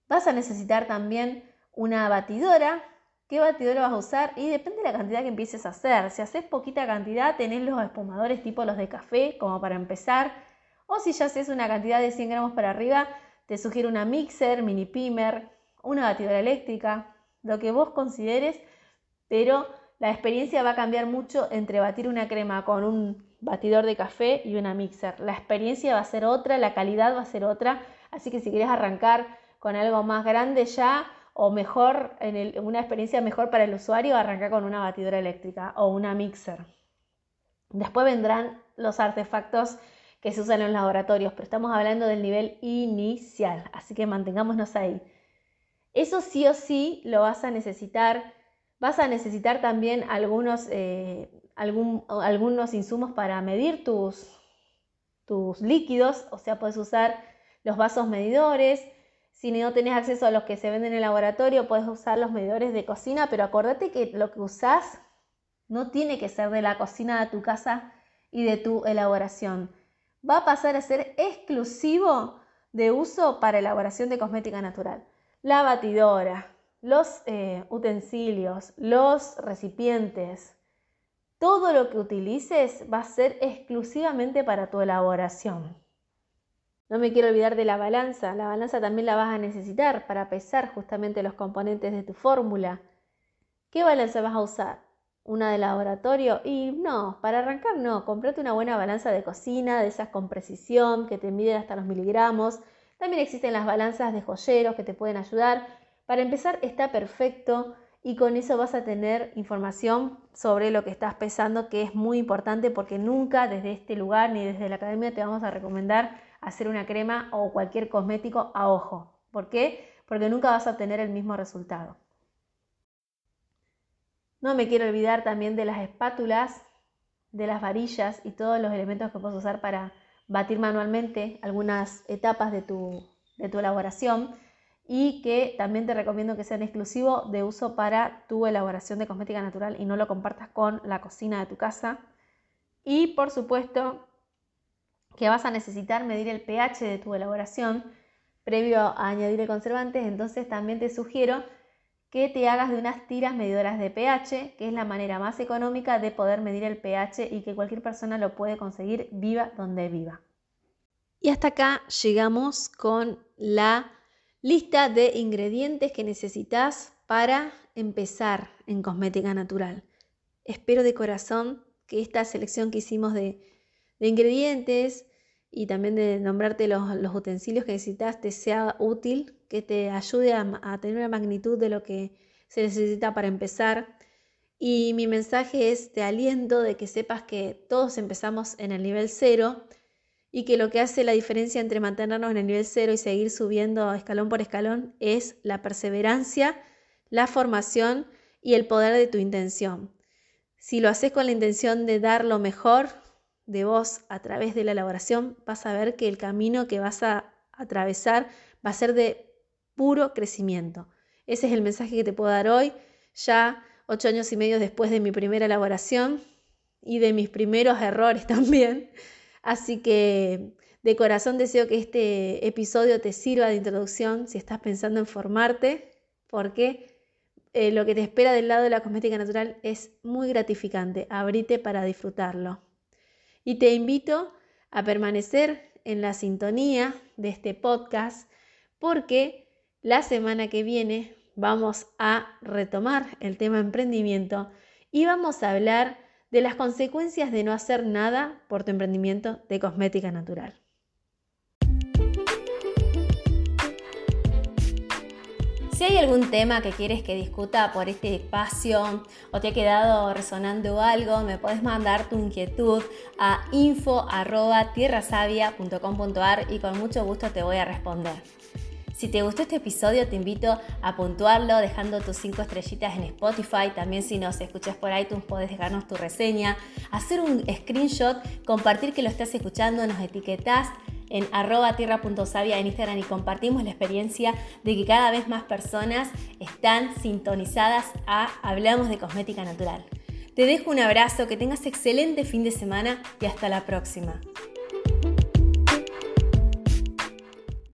Vas 0.09 0.27
a 0.27 0.33
necesitar 0.33 0.87
también 0.87 1.45
una 1.75 2.09
batidora. 2.09 2.83
¿Qué 3.29 3.39
batidora 3.39 3.83
vas 3.83 3.93
a 3.93 3.99
usar? 3.99 4.33
Y 4.37 4.49
depende 4.49 4.79
de 4.79 4.85
la 4.85 4.97
cantidad 4.97 5.21
que 5.21 5.29
empieces 5.29 5.67
a 5.67 5.71
hacer. 5.71 6.11
Si 6.11 6.23
haces 6.23 6.43
poquita 6.43 6.87
cantidad, 6.87 7.37
tenés 7.37 7.61
los 7.61 7.83
espumadores 7.83 8.43
tipo 8.43 8.65
los 8.65 8.79
de 8.79 8.89
café, 8.89 9.37
como 9.39 9.61
para 9.61 9.75
empezar. 9.75 10.33
O 10.87 11.01
si 11.01 11.13
ya 11.13 11.27
haces 11.27 11.51
una 11.51 11.69
cantidad 11.69 12.01
de 12.01 12.13
100 12.13 12.31
gramos 12.31 12.53
para 12.53 12.71
arriba, 12.71 13.07
te 13.45 13.59
sugiero 13.59 13.91
una 13.91 14.07
mixer, 14.07 14.63
mini 14.63 14.87
pimer, 14.87 15.51
una 15.83 16.05
batidora 16.05 16.39
eléctrica, 16.39 17.15
lo 17.43 17.59
que 17.59 17.73
vos 17.73 17.91
consideres, 17.91 18.59
pero 19.29 19.67
la 19.99 20.11
experiencia 20.11 20.63
va 20.63 20.71
a 20.71 20.77
cambiar 20.77 21.07
mucho 21.07 21.49
entre 21.51 21.81
batir 21.81 22.09
una 22.09 22.29
crema 22.29 22.65
con 22.65 22.85
un 22.85 23.27
batidor 23.41 23.87
de 23.87 23.97
café 23.97 24.43
y 24.45 24.57
una 24.57 24.75
mixer. 24.75 25.19
La 25.21 25.33
experiencia 25.33 25.95
va 25.95 26.01
a 26.01 26.05
ser 26.05 26.25
otra, 26.25 26.59
la 26.59 26.75
calidad 26.75 27.15
va 27.15 27.23
a 27.23 27.27
ser 27.27 27.45
otra, 27.45 27.83
así 28.11 28.31
que 28.31 28.41
si 28.41 28.51
quieres 28.51 28.69
arrancar 28.69 29.27
con 29.59 29.77
algo 29.77 30.03
más 30.03 30.25
grande 30.25 30.65
ya 30.67 31.07
o 31.33 31.51
mejor, 31.51 32.17
en 32.21 32.59
una 32.65 32.81
experiencia 32.81 33.21
mejor 33.21 33.51
para 33.51 33.65
el 33.65 33.75
usuario, 33.75 34.17
arranca 34.17 34.49
con 34.49 34.65
una 34.65 34.81
batidora 34.81 35.19
eléctrica 35.19 35.75
o 35.77 35.89
una 35.89 36.15
mixer. 36.15 36.65
Después 37.71 38.07
vendrán 38.07 38.63
los 38.77 39.01
artefactos 39.01 39.79
que 40.21 40.33
se 40.33 40.41
usan 40.41 40.61
en 40.61 40.73
los 40.73 40.81
laboratorios, 40.81 41.33
pero 41.33 41.43
estamos 41.43 41.73
hablando 41.75 42.07
del 42.07 42.23
nivel 42.23 42.59
inicial, 42.63 43.65
así 43.73 43.95
que 43.95 44.07
mantengámonos 44.07 44.77
ahí. 44.77 45.03
Eso 45.93 46.21
sí 46.21 46.47
o 46.47 46.55
sí 46.55 47.03
lo 47.05 47.21
vas 47.21 47.45
a 47.45 47.51
necesitar. 47.51 48.33
Vas 48.79 48.99
a 48.99 49.09
necesitar 49.09 49.61
también 49.61 50.05
algunos 50.09 50.69
eh, 50.71 51.31
algunos 51.57 52.75
insumos 52.75 53.13
para 53.13 53.41
medir 53.41 53.83
tus, 53.83 54.29
tus 55.25 55.61
líquidos, 55.61 56.27
o 56.31 56.39
sea, 56.39 56.59
puedes 56.59 56.77
usar 56.77 57.17
los 57.65 57.77
vasos 57.77 58.07
medidores. 58.07 58.83
Si 59.33 59.51
no 59.51 59.73
tenés 59.73 59.95
acceso 59.95 60.27
a 60.27 60.31
los 60.31 60.45
que 60.45 60.57
se 60.57 60.71
venden 60.71 60.93
en 60.93 60.97
el 60.97 61.03
laboratorio, 61.03 61.67
puedes 61.67 61.89
usar 61.89 62.19
los 62.19 62.31
medidores 62.31 62.73
de 62.73 62.85
cocina, 62.85 63.29
pero 63.31 63.45
acordate 63.45 63.91
que 63.91 64.11
lo 64.13 64.31
que 64.31 64.41
usás 64.41 64.99
no 65.69 65.91
tiene 65.91 66.19
que 66.19 66.29
ser 66.29 66.51
de 66.51 66.63
la 66.63 66.79
cocina 66.79 67.21
de 67.21 67.31
tu 67.31 67.43
casa 67.43 67.93
y 68.31 68.45
de 68.45 68.57
tu 68.57 68.85
elaboración. 68.85 69.75
Va 70.29 70.39
a 70.39 70.45
pasar 70.45 70.77
a 70.77 70.81
ser 70.81 71.15
exclusivo 71.17 72.41
de 72.73 72.91
uso 72.91 73.41
para 73.41 73.59
elaboración 73.59 74.11
de 74.11 74.19
cosmética 74.19 74.61
natural. 74.61 75.05
La 75.43 75.63
batidora, 75.63 76.55
los 76.87 77.23
eh, 77.27 77.65
utensilios, 77.69 78.73
los 78.77 79.37
recipientes, 79.39 80.57
todo 81.39 81.73
lo 81.73 81.91
que 81.91 81.99
utilices 81.99 82.85
va 82.93 83.01
a 83.01 83.03
ser 83.03 83.39
exclusivamente 83.41 84.45
para 84.45 84.71
tu 84.71 84.81
elaboración. 84.81 85.77
No 86.89 87.01
me 87.01 87.13
quiero 87.13 87.27
olvidar 87.27 87.57
de 87.57 87.65
la 87.65 87.77
balanza. 87.77 88.37
La 88.37 88.47
balanza 88.47 88.81
también 88.81 89.07
la 89.07 89.17
vas 89.17 89.35
a 89.35 89.39
necesitar 89.39 90.07
para 90.07 90.29
pesar 90.29 90.73
justamente 90.73 91.25
los 91.25 91.35
componentes 91.35 91.91
de 91.91 92.05
tu 92.05 92.15
fórmula. 92.15 92.81
¿Qué 93.71 93.83
balanza 93.83 94.21
vas 94.21 94.37
a 94.37 94.43
usar? 94.43 94.79
¿Una 95.25 95.51
de 95.51 95.59
laboratorio? 95.59 96.41
Y 96.45 96.71
no, 96.71 97.19
para 97.21 97.41
arrancar 97.41 97.79
no. 97.79 98.05
Comprate 98.05 98.41
una 98.41 98.53
buena 98.53 98.77
balanza 98.77 99.11
de 99.11 99.25
cocina, 99.25 99.83
de 99.83 99.89
esas 99.89 100.11
con 100.11 100.29
precisión, 100.29 101.09
que 101.09 101.19
te 101.19 101.33
miden 101.33 101.57
hasta 101.57 101.75
los 101.75 101.85
miligramos. 101.85 102.61
También 102.97 103.23
existen 103.23 103.53
las 103.53 103.67
balanzas 103.67 104.13
de 104.13 104.23
joyeros 104.23 104.77
que 104.77 104.85
te 104.85 104.95
pueden 104.95 105.17
ayudar. 105.17 105.67
Para 106.07 106.23
empezar 106.23 106.59
está 106.63 106.93
perfecto 106.93 107.75
y 108.03 108.15
con 108.15 108.37
eso 108.37 108.57
vas 108.57 108.75
a 108.75 108.85
tener 108.85 109.33
información 109.35 110.21
sobre 110.33 110.71
lo 110.71 110.85
que 110.85 110.91
estás 110.91 111.17
pesando, 111.17 111.69
que 111.69 111.83
es 111.83 111.95
muy 111.95 112.19
importante 112.19 112.71
porque 112.71 112.99
nunca 112.99 113.49
desde 113.49 113.73
este 113.73 113.97
lugar 113.97 114.31
ni 114.31 114.45
desde 114.45 114.69
la 114.69 114.77
academia 114.77 115.13
te 115.13 115.25
vamos 115.25 115.43
a 115.43 115.51
recomendar 115.51 116.21
hacer 116.41 116.69
una 116.69 116.87
crema 116.87 117.29
o 117.33 117.53
cualquier 117.53 117.89
cosmético 117.89 118.53
a 118.55 118.69
ojo. 118.69 119.19
¿Por 119.33 119.49
qué? 119.49 119.93
Porque 120.07 120.29
nunca 120.29 120.53
vas 120.53 120.69
a 120.69 120.71
obtener 120.71 121.01
el 121.01 121.11
mismo 121.11 121.37
resultado. 121.37 121.97
No 124.41 124.55
me 124.55 124.69
quiero 124.69 124.87
olvidar 124.87 125.25
también 125.25 125.57
de 125.57 125.65
las 125.65 125.79
espátulas, 125.81 126.63
de 127.33 127.49
las 127.49 127.61
varillas 127.61 128.21
y 128.25 128.31
todos 128.31 128.61
los 128.61 128.73
elementos 128.73 129.11
que 129.11 129.19
puedes 129.19 129.37
usar 129.37 129.61
para 129.61 129.93
batir 130.29 130.61
manualmente 130.61 131.41
algunas 131.43 132.05
etapas 132.09 132.53
de 132.53 132.63
tu, 132.63 133.03
de 133.39 133.49
tu 133.49 133.59
elaboración 133.59 134.37
y 134.89 135.21
que 135.23 135.55
también 135.59 135.87
te 135.87 135.95
recomiendo 135.95 136.37
que 136.37 136.45
sean 136.45 136.63
exclusivos 136.63 137.31
de 137.33 137.43
uso 137.43 137.75
para 137.75 138.25
tu 138.29 138.47
elaboración 138.47 138.99
de 138.99 139.07
cosmética 139.07 139.43
natural 139.43 139.77
y 139.81 139.85
no 139.85 139.97
lo 139.97 140.07
compartas 140.07 140.49
con 140.51 140.81
la 140.85 141.01
cocina 141.01 141.41
de 141.41 141.47
tu 141.47 141.57
casa. 141.57 141.99
Y 142.85 143.09
por 143.09 143.31
supuesto 143.31 144.07
que 145.17 145.29
vas 145.29 145.45
a 145.45 145.51
necesitar 145.51 146.05
medir 146.05 146.29
el 146.29 146.41
pH 146.41 146.85
de 146.85 146.99
tu 146.99 147.15
elaboración 147.15 147.85
previo 148.45 148.79
a 148.81 149.09
añadir 149.09 149.41
el 149.41 149.49
conservante, 149.49 150.01
entonces 150.01 150.49
también 150.49 150.79
te 150.79 150.89
sugiero 150.89 151.43
que 152.11 152.29
te 152.29 152.49
hagas 152.49 152.71
de 152.71 152.77
unas 152.77 153.09
tiras 153.09 153.35
medidoras 153.35 153.81
de 153.81 153.91
pH, 153.91 154.55
que 154.57 154.69
es 154.69 154.73
la 154.73 154.85
manera 154.85 155.19
más 155.19 155.41
económica 155.41 155.99
de 155.99 156.13
poder 156.13 156.41
medir 156.41 156.63
el 156.63 156.77
pH 156.77 157.29
y 157.33 157.43
que 157.43 157.57
cualquier 157.57 157.83
persona 157.83 158.19
lo 158.19 158.37
puede 158.37 158.57
conseguir 158.57 159.09
viva 159.11 159.51
donde 159.57 159.89
viva. 159.89 160.21
Y 161.21 161.31
hasta 161.31 161.49
acá 161.49 161.83
llegamos 162.03 162.69
con 162.69 163.19
la 163.37 163.91
lista 164.47 164.89
de 164.89 165.11
ingredientes 165.17 165.91
que 165.91 166.05
necesitas 166.05 166.93
para 167.09 167.53
empezar 167.75 168.49
en 168.69 168.81
cosmética 168.81 169.35
natural. 169.35 169.83
Espero 170.45 170.85
de 170.85 170.95
corazón 170.95 171.65
que 171.89 172.01
esta 172.01 172.25
selección 172.25 172.71
que 172.71 172.79
hicimos 172.79 173.13
de, 173.13 173.41
ingredientes 173.99 175.05
y 175.51 175.67
también 175.67 175.97
de 175.97 176.21
nombrarte 176.21 176.69
los, 176.69 176.81
utensilios 177.13 177.65
que 177.65 177.73
necesitas 177.73 178.21
te 178.21 178.31
sea 178.31 178.77
útil, 178.79 179.37
que 179.49 179.63
te 179.63 179.91
ayude 179.91 180.33
a, 180.33 180.79
tener 180.81 180.99
una 180.99 181.09
magnitud 181.09 181.59
de 181.59 181.69
lo 181.69 181.83
que 181.83 182.13
se 182.47 182.63
necesita 182.63 183.15
para 183.15 183.27
empezar. 183.27 183.99
Y 184.61 184.95
mi 184.95 185.09
mensaje 185.09 185.73
es 185.73 185.93
te 185.93 186.05
aliento 186.05 186.63
de 186.63 186.77
que 186.77 186.87
sepas 186.87 187.25
que 187.25 187.67
todos 187.69 187.99
empezamos 187.99 188.55
en 188.61 188.71
el 188.71 188.85
nivel 188.85 189.09
cero 189.09 189.65
y 190.37 190.45
que 190.45 190.59
lo 190.59 190.69
que 190.69 190.81
hace 190.81 191.03
la 191.03 191.13
diferencia 191.13 191.63
entre 191.63 191.81
mantenernos 191.81 192.31
en 192.31 192.37
el 192.37 192.47
nivel 192.47 192.67
cero 192.67 192.93
y 192.93 192.99
seguir 192.99 193.31
subiendo 193.31 193.95
escalón 193.95 194.29
por 194.29 194.43
escalón 194.43 194.95
es 195.01 195.37
la 195.43 195.63
perseverancia, 195.63 196.63
la 197.09 197.27
formación 197.27 198.07
y 198.43 198.53
el 198.53 198.67
poder 198.67 198.93
de 198.93 199.07
tu 199.07 199.17
intención. 199.17 199.97
Si 200.59 200.81
lo 200.81 200.91
haces 200.91 201.11
con 201.11 201.25
la 201.25 201.33
intención 201.33 201.87
de 201.87 202.01
dar 202.01 202.23
lo 202.23 202.39
mejor 202.39 202.89
de 203.47 203.65
vos 203.65 204.03
a 204.11 204.21
través 204.21 204.55
de 204.55 204.65
la 204.65 204.73
elaboración, 204.73 205.39
vas 205.47 205.65
a 205.65 205.73
ver 205.73 205.97
que 205.97 206.07
el 206.07 206.19
camino 206.19 206.69
que 206.69 206.81
vas 206.81 207.03
a 207.03 207.33
atravesar 207.53 208.29
va 208.57 208.69
a 208.69 208.75
ser 208.75 208.93
de 208.93 209.33
puro 209.75 210.13
crecimiento. 210.13 210.87
Ese 211.27 211.47
es 211.47 211.55
el 211.55 211.63
mensaje 211.63 211.97
que 211.97 212.05
te 212.05 212.13
puedo 212.13 212.31
dar 212.31 212.49
hoy, 212.49 212.75
ya 213.15 213.65
ocho 213.87 214.09
años 214.09 214.31
y 214.33 214.37
medio 214.37 214.59
después 214.59 214.91
de 214.91 215.01
mi 215.01 215.13
primera 215.13 215.47
elaboración 215.47 216.23
y 216.83 216.99
de 216.99 217.15
mis 217.15 217.31
primeros 217.31 217.81
errores 217.81 218.27
también. 218.27 218.91
Así 219.47 219.79
que 219.79 220.55
de 220.83 220.97
corazón 220.97 221.39
deseo 221.39 221.69
que 221.69 221.79
este 221.79 222.49
episodio 222.49 223.01
te 223.01 223.13
sirva 223.13 223.47
de 223.47 223.55
introducción 223.55 224.27
si 224.27 224.39
estás 224.39 224.59
pensando 224.59 224.99
en 224.99 225.07
formarte, 225.07 225.93
porque 226.27 226.99
eh, 227.53 227.71
lo 227.71 227.87
que 227.87 227.95
te 227.95 228.03
espera 228.03 228.33
del 228.33 228.49
lado 228.49 228.65
de 228.65 228.71
la 228.71 228.81
cosmética 228.81 229.17
natural 229.17 229.57
es 229.63 229.93
muy 230.03 230.31
gratificante. 230.31 231.07
Abrite 231.11 231.61
para 231.61 231.85
disfrutarlo. 231.85 232.61
Y 233.45 233.61
te 233.61 233.73
invito 233.73 234.33
a 234.73 234.83
permanecer 234.83 235.71
en 235.85 236.01
la 236.01 236.13
sintonía 236.13 236.97
de 237.17 237.29
este 237.29 237.55
podcast 237.55 238.29
porque 238.81 239.49
la 239.81 240.03
semana 240.03 240.49
que 240.49 240.65
viene 240.65 241.15
vamos 241.37 241.87
a 242.01 242.37
retomar 242.43 243.17
el 243.21 243.37
tema 243.37 243.61
emprendimiento 243.61 244.51
y 244.91 245.05
vamos 245.05 245.45
a 245.45 245.53
hablar 245.53 246.06
de 246.31 246.41
las 246.41 246.55
consecuencias 246.55 247.33
de 247.33 247.45
no 247.45 247.53
hacer 247.53 247.87
nada 247.87 248.41
por 248.49 248.65
tu 248.65 248.71
emprendimiento 248.71 249.41
de 249.49 249.61
cosmética 249.61 250.11
natural. 250.11 250.55
Si 255.77 255.85
hay 255.85 255.99
algún 255.99 256.31
tema 256.31 256.63
que 256.63 256.71
quieres 256.71 257.03
que 257.03 257.15
discuta 257.15 257.71
por 257.75 257.91
este 257.91 258.15
espacio 258.15 259.05
o 259.31 259.41
te 259.43 259.49
ha 259.49 259.53
quedado 259.53 260.15
resonando 260.15 260.81
algo, 260.81 261.21
me 261.21 261.37
puedes 261.37 261.63
mandar 261.63 262.09
tu 262.09 262.19
inquietud 262.19 262.83
a 263.19 263.45
info.tierrasavia.com.ar 263.53 266.51
y 266.51 266.61
con 266.61 266.79
mucho 266.79 267.05
gusto 267.05 267.29
te 267.29 267.43
voy 267.43 267.59
a 267.59 267.67
responder. 267.67 268.15
Si 268.97 269.09
te 269.09 269.21
gustó 269.21 269.43
este 269.43 269.57
episodio, 269.57 270.09
te 270.09 270.17
invito 270.17 270.59
a 270.81 270.97
puntuarlo 270.97 271.59
dejando 271.59 272.01
tus 272.01 272.17
5 272.17 272.41
estrellitas 272.41 272.97
en 272.97 273.03
Spotify. 273.05 273.71
También 273.75 274.03
si 274.03 274.17
nos 274.17 274.41
escuchas 274.41 274.75
por 274.75 274.91
iTunes, 274.97 275.23
puedes 275.23 275.51
dejarnos 275.51 275.87
tu 275.87 275.97
reseña, 275.97 276.57
hacer 276.91 277.21
un 277.21 277.45
screenshot, 277.45 278.17
compartir 278.47 278.95
que 278.95 279.03
lo 279.03 279.11
estás 279.11 279.35
escuchando, 279.35 279.87
nos 279.87 280.01
etiquetas 280.01 280.69
en 281.11 281.29
arroba 281.33 281.77
tierra.savia 281.77 282.59
en 282.59 282.69
Instagram 282.69 282.97
y 282.97 283.03
compartimos 283.03 283.63
la 283.65 283.71
experiencia 283.71 284.35
de 284.65 284.75
que 284.75 284.87
cada 284.87 285.11
vez 285.11 285.29
más 285.29 285.43
personas 285.43 286.09
están 286.41 286.95
sintonizadas 287.03 287.85
a 288.07 288.31
Hablamos 288.43 288.89
de 288.89 288.97
Cosmética 288.97 289.45
Natural. 289.45 289.85
Te 290.35 290.47
dejo 290.47 290.71
un 290.71 290.79
abrazo, 290.79 291.27
que 291.27 291.37
tengas 291.37 291.67
excelente 291.67 292.25
fin 292.25 292.45
de 292.45 292.51
semana 292.51 293.03
y 293.21 293.27
hasta 293.27 293.51
la 293.51 293.67
próxima. 293.67 294.23